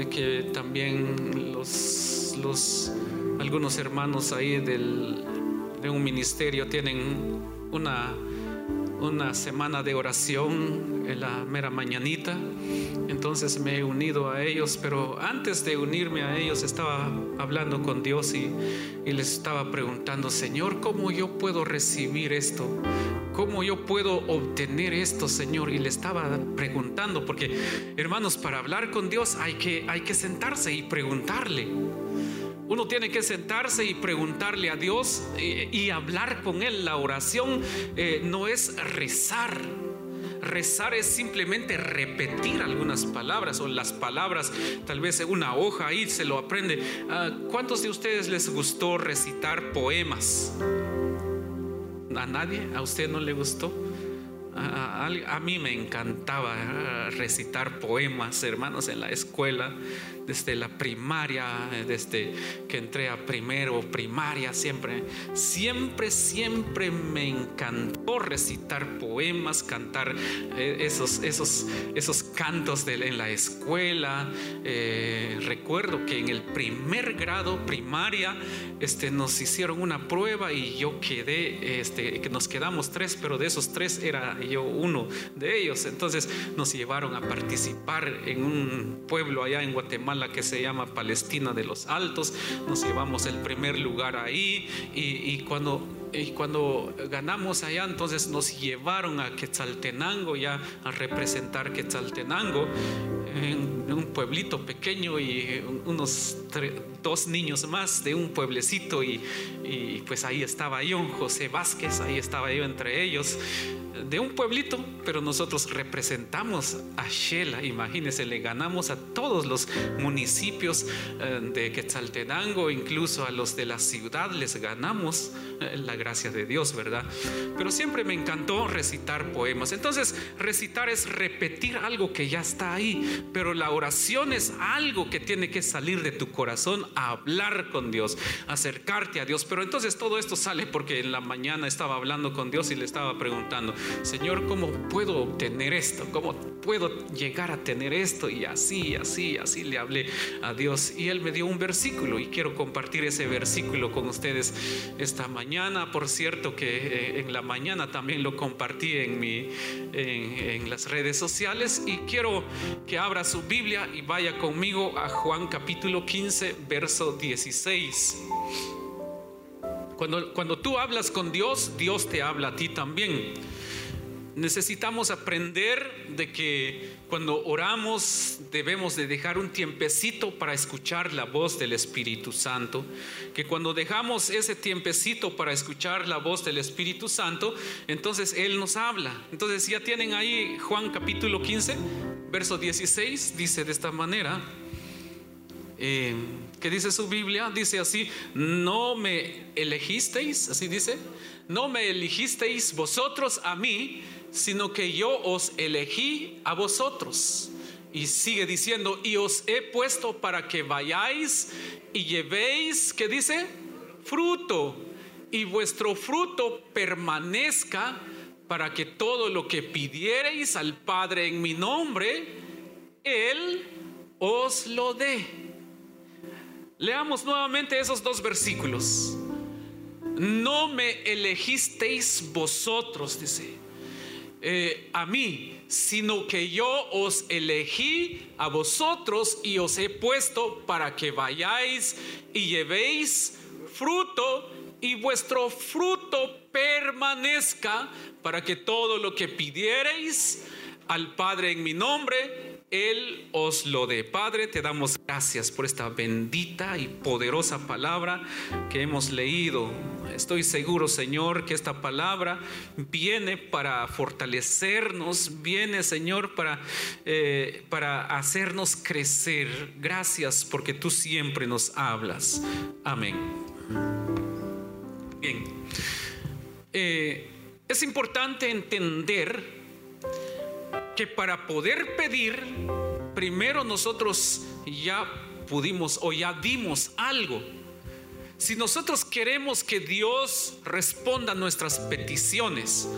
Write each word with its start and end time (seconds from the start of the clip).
eh, 0.00 0.08
que 0.08 0.50
también 0.52 1.52
los, 1.52 2.92
algunos 3.38 3.78
hermanos 3.78 4.32
ahí 4.32 4.58
de 4.58 5.90
un 5.90 6.02
ministerio 6.02 6.68
tienen 6.68 7.40
una, 7.70 8.14
una 9.00 9.34
semana 9.34 9.82
de 9.82 9.94
oración 9.94 11.04
en 11.06 11.20
la 11.20 11.44
mera 11.44 11.70
mañanita. 11.70 12.36
Entonces 13.08 13.60
me 13.60 13.78
he 13.78 13.84
unido 13.84 14.30
a 14.30 14.42
ellos, 14.42 14.78
pero 14.80 15.18
antes 15.20 15.64
de 15.64 15.76
unirme 15.76 16.22
a 16.22 16.36
ellos 16.36 16.62
estaba 16.62 17.10
hablando 17.38 17.82
con 17.82 18.02
Dios 18.02 18.34
y 18.34 18.50
les 19.04 19.32
estaba 19.32 19.70
preguntando, 19.70 20.30
Señor, 20.30 20.80
¿cómo 20.80 21.10
yo 21.10 21.38
puedo 21.38 21.64
recibir 21.64 22.32
esto? 22.32 22.66
¿Cómo 23.34 23.64
yo 23.64 23.84
puedo 23.84 24.18
obtener 24.28 24.94
esto, 24.94 25.28
Señor? 25.28 25.70
Y 25.70 25.78
le 25.78 25.88
estaba 25.88 26.38
preguntando, 26.54 27.26
porque 27.26 27.50
hermanos, 27.96 28.38
para 28.38 28.60
hablar 28.60 28.92
con 28.92 29.10
Dios 29.10 29.34
hay 29.40 29.54
que, 29.54 29.84
hay 29.88 30.02
que 30.02 30.14
sentarse 30.14 30.72
y 30.72 30.84
preguntarle. 30.84 31.66
Uno 32.68 32.86
tiene 32.86 33.10
que 33.10 33.24
sentarse 33.24 33.84
y 33.84 33.94
preguntarle 33.94 34.70
a 34.70 34.76
Dios 34.76 35.24
y, 35.36 35.76
y 35.76 35.90
hablar 35.90 36.42
con 36.42 36.62
Él. 36.62 36.84
La 36.84 36.96
oración 36.96 37.60
eh, 37.96 38.20
no 38.24 38.46
es 38.46 38.76
rezar. 38.94 39.60
Rezar 40.40 40.94
es 40.94 41.06
simplemente 41.06 41.76
repetir 41.76 42.62
algunas 42.62 43.04
palabras 43.04 43.58
o 43.60 43.66
las 43.66 43.92
palabras, 43.92 44.52
tal 44.86 45.00
vez 45.00 45.18
en 45.20 45.30
una 45.30 45.56
hoja 45.56 45.88
ahí 45.88 46.08
se 46.08 46.24
lo 46.24 46.38
aprende. 46.38 46.82
Ah, 47.10 47.30
¿Cuántos 47.50 47.82
de 47.82 47.88
ustedes 47.88 48.28
les 48.28 48.48
gustó 48.48 48.96
recitar 48.96 49.72
poemas? 49.72 50.52
¿A 52.16 52.26
nadie? 52.26 52.68
¿A 52.74 52.82
usted 52.82 53.08
no 53.08 53.20
le 53.20 53.32
gustó? 53.32 53.72
A, 54.56 55.40
mí 55.40 55.58
me 55.58 55.72
encantaba 55.72 57.10
recitar 57.10 57.78
poemas, 57.80 58.42
hermanos, 58.42 58.88
en 58.88 59.00
la 59.00 59.10
escuela, 59.10 59.74
desde 60.26 60.54
la 60.54 60.68
primaria, 60.68 61.44
desde 61.86 62.32
que 62.68 62.78
entré 62.78 63.08
a 63.08 63.26
primero, 63.26 63.80
primaria, 63.82 64.54
siempre, 64.54 65.04
siempre, 65.34 66.10
siempre 66.10 66.90
me 66.90 67.28
encantó 67.28 68.18
recitar 68.18 68.98
poemas, 68.98 69.62
cantar 69.62 70.14
esos, 70.56 71.22
esos, 71.22 71.66
esos 71.94 72.22
cantos 72.22 72.86
en 72.88 73.18
la 73.18 73.28
escuela. 73.30 74.30
Eh, 74.64 75.38
recuerdo 75.44 76.06
que 76.06 76.18
en 76.18 76.28
el 76.28 76.42
primer 76.42 77.14
grado, 77.14 77.64
primaria, 77.66 78.36
este, 78.80 79.10
nos 79.10 79.40
hicieron 79.40 79.82
una 79.82 80.08
prueba 80.08 80.52
y 80.52 80.76
yo 80.78 81.00
quedé, 81.00 81.80
este, 81.80 82.20
nos 82.30 82.48
quedamos 82.48 82.90
tres, 82.90 83.18
pero 83.20 83.38
de 83.38 83.46
esos 83.46 83.72
tres 83.72 84.02
era 84.02 84.36
yo 84.48 84.62
uno 84.62 85.08
de 85.36 85.62
ellos. 85.62 85.84
Entonces 85.86 86.28
nos 86.56 86.72
llevaron 86.72 87.14
a 87.14 87.20
participar 87.20 88.08
en 88.26 88.44
un 88.44 89.04
pueblo 89.06 89.42
allá 89.44 89.62
en 89.62 89.72
Guatemala 89.72 90.32
que 90.32 90.42
se 90.42 90.62
llama 90.62 90.86
Palestina 90.86 91.52
de 91.52 91.64
los 91.64 91.86
Altos. 91.86 92.34
Nos 92.68 92.84
llevamos 92.84 93.26
el 93.26 93.36
primer 93.36 93.78
lugar 93.78 94.16
ahí 94.16 94.68
y, 94.94 95.34
y 95.34 95.44
cuando 95.48 95.86
y 96.14 96.26
cuando 96.30 96.94
ganamos 97.10 97.64
allá, 97.64 97.84
entonces 97.84 98.28
nos 98.28 98.60
llevaron 98.60 99.18
a 99.18 99.34
Quetzaltenango 99.34 100.36
ya 100.36 100.60
a 100.84 100.92
representar 100.92 101.72
Quetzaltenango 101.72 102.68
en 103.34 103.92
un 103.92 104.06
pueblito 104.12 104.64
pequeño 104.64 105.18
y 105.18 105.62
unos 105.86 106.36
dos 107.04 107.28
niños 107.28 107.68
más 107.68 108.02
de 108.02 108.16
un 108.16 108.30
pueblecito 108.30 109.04
y, 109.04 109.20
y, 109.62 110.02
pues 110.04 110.24
ahí 110.24 110.42
estaba 110.42 110.82
yo, 110.82 110.98
José 111.20 111.46
Vázquez, 111.46 112.00
ahí 112.00 112.18
estaba 112.18 112.52
yo 112.52 112.64
entre 112.64 113.04
ellos 113.04 113.38
de 114.08 114.18
un 114.18 114.30
pueblito, 114.30 114.84
pero 115.04 115.20
nosotros 115.20 115.70
representamos 115.70 116.78
a 116.96 117.08
Shela, 117.08 117.62
imagínense, 117.62 118.26
le 118.26 118.40
ganamos 118.40 118.90
a 118.90 118.96
todos 118.96 119.46
los 119.46 119.68
municipios 120.00 120.86
de 121.52 121.72
Quetzaltenango, 121.72 122.70
incluso 122.70 123.24
a 123.24 123.30
los 123.30 123.56
de 123.56 123.66
la 123.66 123.78
ciudad 123.78 124.32
les 124.32 124.56
ganamos 124.56 125.32
la 125.76 125.96
gracia 125.96 126.30
de 126.30 126.44
Dios, 126.44 126.74
¿verdad? 126.74 127.04
Pero 127.56 127.70
siempre 127.70 128.04
me 128.04 128.14
encantó 128.14 128.66
recitar 128.66 129.32
poemas. 129.32 129.72
Entonces, 129.72 130.14
recitar 130.38 130.88
es 130.88 131.08
repetir 131.08 131.78
algo 131.78 132.12
que 132.12 132.28
ya 132.28 132.40
está 132.40 132.74
ahí, 132.74 133.24
pero 133.32 133.54
la 133.54 133.70
oración 133.70 134.32
es 134.32 134.52
algo 134.60 135.08
que 135.08 135.20
tiene 135.20 135.50
que 135.50 135.62
salir 135.62 136.02
de 136.02 136.12
tu 136.12 136.30
corazón 136.30 136.86
a 136.94 137.10
hablar 137.10 137.70
con 137.70 137.90
Dios, 137.90 138.18
acercarte 138.46 139.20
a 139.20 139.24
Dios. 139.24 139.44
Pero 139.44 139.62
entonces 139.62 139.96
todo 139.96 140.18
esto 140.18 140.36
sale 140.36 140.66
porque 140.66 141.00
en 141.00 141.12
la 141.12 141.20
mañana 141.20 141.66
estaba 141.66 141.96
hablando 141.96 142.32
con 142.32 142.50
Dios 142.50 142.70
y 142.70 142.74
le 142.74 142.84
estaba 142.84 143.18
preguntando, 143.18 143.74
Señor, 144.02 144.46
¿cómo 144.46 144.70
puedo 144.88 145.22
obtener 145.22 145.72
esto? 145.72 146.06
¿Cómo 146.12 146.34
puedo 146.34 147.06
llegar 147.08 147.50
a 147.50 147.58
tener 147.58 147.92
esto? 147.92 148.28
Y 148.28 148.44
así, 148.44 148.94
así, 148.94 149.36
así 149.36 149.64
le 149.64 149.78
hablé 149.78 150.06
a 150.42 150.54
Dios. 150.54 150.94
Y 150.96 151.08
Él 151.08 151.20
me 151.20 151.32
dio 151.32 151.46
un 151.46 151.58
versículo 151.58 152.18
y 152.18 152.26
quiero 152.26 152.54
compartir 152.54 153.04
ese 153.04 153.26
versículo 153.26 153.92
con 153.92 154.08
ustedes 154.08 154.54
esta 154.98 155.28
mañana. 155.28 155.90
Por 155.90 156.08
cierto 156.08 156.56
que 156.56 156.64
eh, 156.66 157.20
en 157.20 157.32
la 157.32 157.42
mañana 157.42 157.90
también 157.90 158.22
lo 158.22 158.36
compartí 158.36 158.96
en, 158.96 159.20
mi, 159.20 159.48
en, 159.92 160.70
las 160.70 160.90
redes 160.90 161.18
sociales. 161.18 161.82
Y 161.86 161.98
quiero 161.98 162.42
que 162.86 162.98
abra 162.98 163.24
su 163.24 163.42
Biblia 163.42 163.88
y 163.92 164.02
vaya 164.02 164.38
conmigo 164.38 164.98
a 164.98 165.08
Juan 165.08 165.46
capítulo 165.48 166.06
15, 166.06 166.56
verso 166.84 167.12
16. 167.12 168.24
Cuando, 169.96 170.34
cuando 170.34 170.58
tú 170.58 170.76
hablas 170.76 171.10
con 171.10 171.32
Dios, 171.32 171.78
Dios 171.78 172.06
te 172.10 172.20
habla 172.20 172.48
a 172.48 172.56
ti 172.56 172.68
también. 172.68 173.32
Necesitamos 174.36 175.10
aprender 175.10 176.08
de 176.10 176.30
que 176.30 176.92
cuando 177.08 177.42
oramos 177.46 178.38
debemos 178.52 178.96
de 178.96 179.06
dejar 179.06 179.38
un 179.38 179.48
tiempecito 179.48 180.38
para 180.38 180.52
escuchar 180.52 181.14
la 181.14 181.24
voz 181.24 181.58
del 181.58 181.72
Espíritu 181.72 182.32
Santo. 182.32 182.84
Que 183.32 183.46
cuando 183.46 183.72
dejamos 183.72 184.28
ese 184.28 184.54
tiempecito 184.54 185.34
para 185.36 185.54
escuchar 185.54 186.06
la 186.06 186.18
voz 186.18 186.44
del 186.44 186.58
Espíritu 186.58 187.08
Santo, 187.08 187.54
entonces 187.88 188.34
Él 188.34 188.60
nos 188.60 188.76
habla. 188.76 189.22
Entonces 189.32 189.66
ya 189.68 189.80
tienen 189.80 190.12
ahí 190.12 190.58
Juan 190.60 190.90
capítulo 190.90 191.40
15, 191.40 191.76
verso 192.30 192.58
16, 192.58 193.38
dice 193.38 193.64
de 193.64 193.72
esta 193.72 193.90
manera. 193.90 194.38
Eh, 195.78 196.14
¿Qué 196.60 196.70
dice 196.70 196.90
su 196.90 197.08
Biblia? 197.08 197.50
Dice 197.54 197.78
así, 197.78 198.10
no 198.34 198.96
me 198.96 199.52
elegisteis, 199.54 200.48
así 200.48 200.68
dice, 200.68 200.98
no 201.48 201.68
me 201.68 201.90
elegisteis 201.90 202.74
vosotros 202.74 203.40
a 203.44 203.54
mí, 203.54 204.02
sino 204.30 204.72
que 204.72 204.92
yo 204.92 205.20
os 205.22 205.52
elegí 205.56 206.40
a 206.44 206.54
vosotros 206.54 207.50
Y 207.92 208.08
sigue 208.08 208.46
diciendo, 208.46 208.98
y 209.04 209.16
os 209.16 209.44
he 209.46 209.62
puesto 209.62 210.20
para 210.20 210.48
que 210.48 210.64
vayáis 210.64 211.52
y 211.92 212.04
llevéis, 212.04 212.92
¿qué 212.92 213.06
dice? 213.06 213.46
Fruto. 214.02 214.74
Y 215.30 215.44
vuestro 215.44 215.94
fruto 215.94 216.64
permanezca 216.72 218.00
para 218.48 218.74
que 218.74 218.84
todo 218.84 219.28
lo 219.28 219.46
que 219.46 219.62
pidiereis 219.62 220.56
al 220.56 220.76
Padre 220.76 221.28
en 221.28 221.40
mi 221.40 221.54
nombre, 221.54 222.26
Él 223.04 223.64
os 224.18 224.66
lo 224.66 224.94
dé. 224.94 225.43
Leamos 226.84 227.24
nuevamente 227.24 227.80
esos 227.80 228.02
dos 228.02 228.20
versículos. 228.20 229.16
No 230.18 230.68
me 230.68 231.00
elegisteis 231.10 232.22
vosotros, 232.30 233.18
dice, 233.18 233.56
eh, 234.42 234.90
a 234.92 235.06
mí, 235.06 235.62
sino 235.66 236.26
que 236.26 236.50
yo 236.50 236.68
os 236.92 237.24
elegí 237.30 238.26
a 238.36 238.48
vosotros 238.48 239.38
y 239.42 239.56
os 239.56 239.78
he 239.78 239.88
puesto 239.88 240.58
para 240.66 240.94
que 240.94 241.10
vayáis 241.10 241.96
y 242.34 242.48
llevéis 242.48 243.38
fruto 243.72 244.50
y 244.82 244.96
vuestro 244.96 245.48
fruto 245.48 246.36
permanezca 246.52 247.88
para 248.22 248.44
que 248.44 248.56
todo 248.56 248.98
lo 248.98 249.14
que 249.14 249.28
pidiereis 249.28 250.44
al 250.88 251.14
Padre 251.14 251.52
en 251.52 251.62
mi 251.62 251.72
nombre, 251.72 252.53
Él 252.70 253.28
os 253.32 253.66
lo 253.66 253.86
dé. 253.86 254.02
Padre, 254.02 254.46
te 254.46 254.60
damos 254.60 254.98
gracias 255.06 255.50
por 255.50 255.64
esta 255.64 255.88
bendita 255.88 256.76
y 256.76 256.88
poderosa 256.88 257.66
palabra 257.66 258.22
que 258.70 258.82
hemos 258.82 259.10
leído. 259.10 259.70
Estoy 260.14 260.42
seguro, 260.42 260.88
Señor, 260.88 261.44
que 261.44 261.54
esta 261.54 261.80
palabra 261.80 262.40
viene 262.76 263.36
para 263.36 263.86
fortalecernos, 263.86 265.42
viene, 265.42 265.82
Señor, 265.82 266.34
para, 266.34 266.60
eh, 267.04 267.64
para 267.68 268.06
hacernos 268.06 268.76
crecer. 268.76 269.74
Gracias 269.78 270.44
porque 270.44 270.74
tú 270.74 270.90
siempre 270.90 271.46
nos 271.46 271.76
hablas. 271.76 272.42
Amén. 272.84 273.16
Bien. 275.20 275.44
Eh, 276.72 277.30
es 277.68 277.82
importante 277.82 278.50
entender 278.50 279.63
que 280.94 281.06
para 281.06 281.46
poder 281.46 281.96
pedir, 281.96 282.42
primero 283.14 283.64
nosotros 283.64 284.42
ya 284.66 285.04
pudimos 285.46 285.98
o 286.02 286.12
ya 286.12 286.32
dimos 286.34 286.92
algo. 286.96 287.42
Si 288.36 288.56
nosotros 288.56 289.04
queremos 289.04 289.62
que 289.62 289.80
Dios 289.80 290.58
responda 290.64 291.32
a 291.32 291.34
nuestras 291.34 291.78
peticiones, 291.78 292.88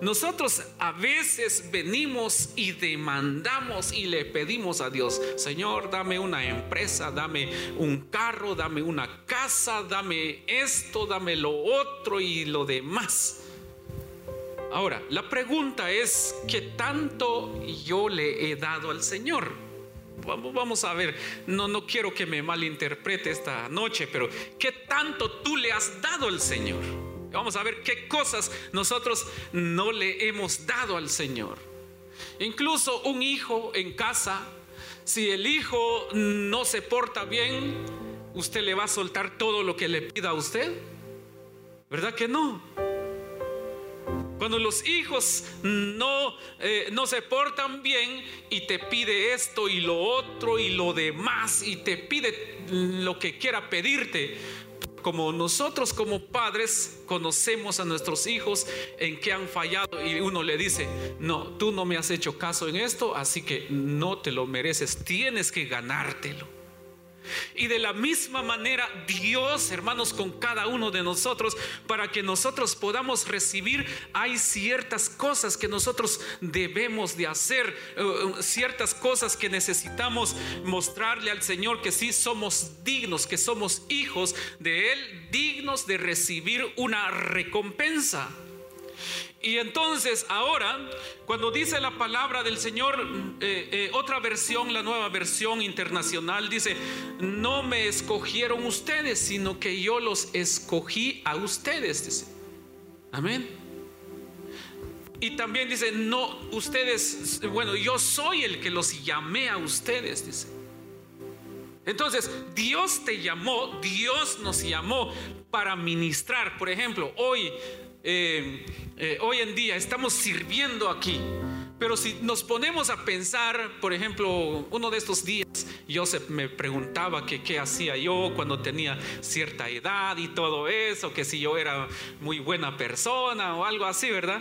nosotros 0.00 0.62
a 0.78 0.92
veces 0.92 1.70
venimos 1.70 2.50
y 2.56 2.72
demandamos 2.72 3.92
y 3.92 4.06
le 4.06 4.24
pedimos 4.24 4.80
a 4.80 4.90
Dios, 4.90 5.20
Señor, 5.36 5.90
dame 5.90 6.18
una 6.18 6.44
empresa, 6.44 7.10
dame 7.10 7.52
un 7.76 8.08
carro, 8.10 8.54
dame 8.54 8.80
una 8.82 9.24
casa, 9.26 9.82
dame 9.82 10.42
esto, 10.46 11.06
dame 11.06 11.36
lo 11.36 11.52
otro 11.52 12.20
y 12.20 12.46
lo 12.46 12.64
demás. 12.64 13.47
Ahora, 14.72 15.02
la 15.08 15.28
pregunta 15.28 15.90
es, 15.90 16.34
¿qué 16.46 16.60
tanto 16.60 17.62
yo 17.64 18.08
le 18.08 18.50
he 18.50 18.56
dado 18.56 18.90
al 18.90 19.02
Señor? 19.02 19.52
Vamos 20.26 20.84
a 20.84 20.92
ver, 20.92 21.16
no, 21.46 21.68
no 21.68 21.86
quiero 21.86 22.12
que 22.12 22.26
me 22.26 22.42
malinterprete 22.42 23.30
esta 23.30 23.68
noche, 23.68 24.08
pero 24.08 24.28
¿qué 24.58 24.72
tanto 24.72 25.30
tú 25.40 25.56
le 25.56 25.72
has 25.72 26.02
dado 26.02 26.28
al 26.28 26.40
Señor? 26.40 26.82
Vamos 27.32 27.56
a 27.56 27.62
ver 27.62 27.82
qué 27.82 28.08
cosas 28.08 28.50
nosotros 28.72 29.26
no 29.52 29.90
le 29.90 30.28
hemos 30.28 30.66
dado 30.66 30.96
al 30.96 31.08
Señor. 31.08 31.56
Incluso 32.38 33.00
un 33.02 33.22
hijo 33.22 33.72
en 33.74 33.94
casa, 33.94 34.46
si 35.04 35.30
el 35.30 35.46
hijo 35.46 36.08
no 36.12 36.64
se 36.66 36.82
porta 36.82 37.24
bien, 37.24 37.74
¿usted 38.34 38.62
le 38.62 38.74
va 38.74 38.84
a 38.84 38.88
soltar 38.88 39.38
todo 39.38 39.62
lo 39.62 39.76
que 39.76 39.88
le 39.88 40.02
pida 40.02 40.30
a 40.30 40.34
usted? 40.34 40.78
¿Verdad 41.88 42.14
que 42.14 42.28
no? 42.28 42.60
Cuando 44.38 44.58
los 44.58 44.86
hijos 44.86 45.44
no, 45.62 46.36
eh, 46.60 46.88
no 46.92 47.06
se 47.06 47.22
portan 47.22 47.82
bien 47.82 48.22
y 48.50 48.66
te 48.66 48.78
pide 48.78 49.34
esto 49.34 49.68
y 49.68 49.80
lo 49.80 50.00
otro 50.00 50.58
y 50.58 50.70
lo 50.70 50.92
demás 50.92 51.62
y 51.62 51.76
te 51.76 51.96
pide 51.96 52.58
lo 52.70 53.18
que 53.18 53.36
quiera 53.36 53.68
pedirte, 53.68 54.36
como 55.02 55.32
nosotros 55.32 55.92
como 55.92 56.20
padres 56.20 57.00
conocemos 57.06 57.80
a 57.80 57.84
nuestros 57.84 58.26
hijos 58.26 58.66
en 58.98 59.18
que 59.18 59.32
han 59.32 59.48
fallado 59.48 60.04
y 60.04 60.20
uno 60.20 60.42
le 60.42 60.56
dice, 60.56 60.88
no, 61.18 61.44
tú 61.56 61.72
no 61.72 61.84
me 61.84 61.96
has 61.96 62.10
hecho 62.10 62.38
caso 62.38 62.68
en 62.68 62.76
esto, 62.76 63.16
así 63.16 63.42
que 63.42 63.66
no 63.70 64.18
te 64.18 64.30
lo 64.30 64.46
mereces, 64.46 65.04
tienes 65.04 65.50
que 65.50 65.64
ganártelo. 65.64 66.57
Y 67.54 67.66
de 67.66 67.78
la 67.78 67.92
misma 67.92 68.42
manera 68.42 68.88
Dios, 69.06 69.70
hermanos, 69.70 70.12
con 70.12 70.38
cada 70.38 70.66
uno 70.66 70.90
de 70.90 71.02
nosotros, 71.02 71.56
para 71.86 72.10
que 72.10 72.22
nosotros 72.22 72.76
podamos 72.76 73.28
recibir, 73.28 73.86
hay 74.12 74.38
ciertas 74.38 75.08
cosas 75.08 75.56
que 75.56 75.68
nosotros 75.68 76.20
debemos 76.40 77.16
de 77.16 77.26
hacer, 77.26 77.68
eh, 77.96 78.02
eh, 78.02 78.42
ciertas 78.42 78.94
cosas 78.94 79.36
que 79.36 79.48
necesitamos 79.48 80.36
mostrarle 80.64 81.30
al 81.30 81.42
Señor 81.42 81.82
que 81.82 81.92
sí 81.92 82.12
somos 82.12 82.84
dignos, 82.84 83.26
que 83.26 83.38
somos 83.38 83.82
hijos 83.88 84.34
de 84.58 84.92
Él, 84.92 85.28
dignos 85.30 85.86
de 85.86 85.98
recibir 85.98 86.72
una 86.76 87.10
recompensa. 87.10 88.28
Y 89.40 89.58
entonces 89.58 90.26
ahora, 90.28 90.90
cuando 91.26 91.50
dice 91.50 91.80
la 91.80 91.96
palabra 91.96 92.42
del 92.42 92.58
Señor, 92.58 93.00
eh, 93.40 93.68
eh, 93.70 93.90
otra 93.92 94.18
versión, 94.18 94.72
la 94.72 94.82
nueva 94.82 95.08
versión 95.08 95.62
internacional, 95.62 96.48
dice, 96.48 96.76
no 97.20 97.62
me 97.62 97.86
escogieron 97.86 98.64
ustedes, 98.66 99.18
sino 99.18 99.60
que 99.60 99.80
yo 99.80 100.00
los 100.00 100.28
escogí 100.34 101.22
a 101.24 101.36
ustedes. 101.36 102.04
Dice. 102.04 102.26
Amén. 103.12 103.48
Y 105.20 105.36
también 105.36 105.68
dice, 105.68 105.90
no, 105.92 106.38
ustedes, 106.52 107.40
bueno, 107.52 107.74
yo 107.74 107.98
soy 107.98 108.44
el 108.44 108.60
que 108.60 108.70
los 108.70 109.04
llamé 109.04 109.48
a 109.48 109.56
ustedes, 109.56 110.24
dice. 110.24 110.46
Entonces, 111.86 112.30
Dios 112.54 113.04
te 113.04 113.22
llamó, 113.22 113.78
Dios 113.80 114.38
nos 114.40 114.62
llamó 114.62 115.12
para 115.50 115.74
ministrar. 115.74 116.58
Por 116.58 116.68
ejemplo, 116.68 117.12
hoy 117.16 117.50
eh, 118.10 118.64
eh, 118.96 119.18
hoy 119.20 119.40
en 119.40 119.54
día 119.54 119.76
estamos 119.76 120.14
sirviendo 120.14 120.88
aquí. 120.88 121.20
Pero 121.78 121.96
si 121.96 122.18
nos 122.22 122.42
ponemos 122.42 122.90
a 122.90 123.04
pensar, 123.04 123.70
por 123.80 123.92
ejemplo, 123.92 124.66
uno 124.70 124.90
de 124.90 124.98
estos 124.98 125.24
días, 125.24 125.46
Joseph 125.88 126.28
me 126.28 126.48
preguntaba 126.48 127.24
qué 127.24 127.58
hacía 127.58 127.96
yo 127.96 128.32
cuando 128.34 128.60
tenía 128.60 128.98
cierta 129.20 129.68
edad 129.68 130.16
y 130.16 130.26
todo 130.28 130.66
eso, 130.66 131.12
que 131.12 131.24
si 131.24 131.38
yo 131.38 131.56
era 131.56 131.86
muy 132.20 132.40
buena 132.40 132.76
persona 132.76 133.54
o 133.54 133.64
algo 133.64 133.84
así, 133.84 134.10
¿verdad? 134.10 134.40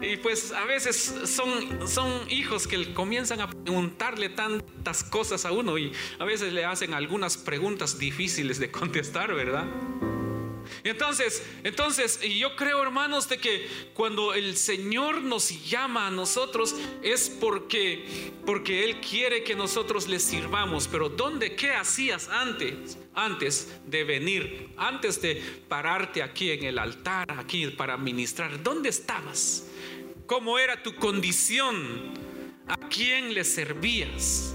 Y 0.00 0.18
pues 0.18 0.52
a 0.52 0.64
veces 0.64 1.14
son, 1.24 1.88
son 1.88 2.30
hijos 2.30 2.68
que 2.68 2.92
comienzan 2.92 3.40
a 3.40 3.50
preguntarle 3.50 4.28
tantas 4.28 5.02
cosas 5.02 5.44
a 5.44 5.50
uno 5.50 5.76
y 5.78 5.90
a 6.20 6.24
veces 6.24 6.52
le 6.52 6.66
hacen 6.66 6.94
algunas 6.94 7.36
preguntas 7.36 7.98
difíciles 7.98 8.60
de 8.60 8.70
contestar, 8.70 9.34
¿verdad? 9.34 9.66
Entonces, 10.84 11.42
entonces, 11.64 12.20
yo 12.20 12.56
creo, 12.56 12.82
hermanos, 12.82 13.28
de 13.28 13.38
que 13.38 13.68
cuando 13.94 14.34
el 14.34 14.56
Señor 14.56 15.22
nos 15.22 15.50
llama 15.68 16.06
a 16.06 16.10
nosotros 16.10 16.74
es 17.02 17.30
porque 17.30 18.32
porque 18.44 18.84
él 18.84 19.00
quiere 19.00 19.42
que 19.42 19.54
nosotros 19.54 20.06
le 20.06 20.20
sirvamos. 20.20 20.88
Pero 20.88 21.08
¿dónde 21.08 21.56
qué 21.56 21.72
hacías 21.72 22.28
antes? 22.28 22.96
Antes 23.14 23.72
de 23.86 24.04
venir, 24.04 24.70
antes 24.76 25.20
de 25.20 25.42
pararte 25.68 26.22
aquí 26.22 26.50
en 26.50 26.64
el 26.64 26.78
altar, 26.78 27.26
aquí 27.32 27.66
para 27.68 27.96
ministrar, 27.96 28.62
¿dónde 28.62 28.90
estabas? 28.90 29.66
¿Cómo 30.26 30.58
era 30.58 30.82
tu 30.82 30.94
condición? 30.96 32.14
¿A 32.68 32.76
quién 32.88 33.32
le 33.32 33.44
servías? 33.44 34.54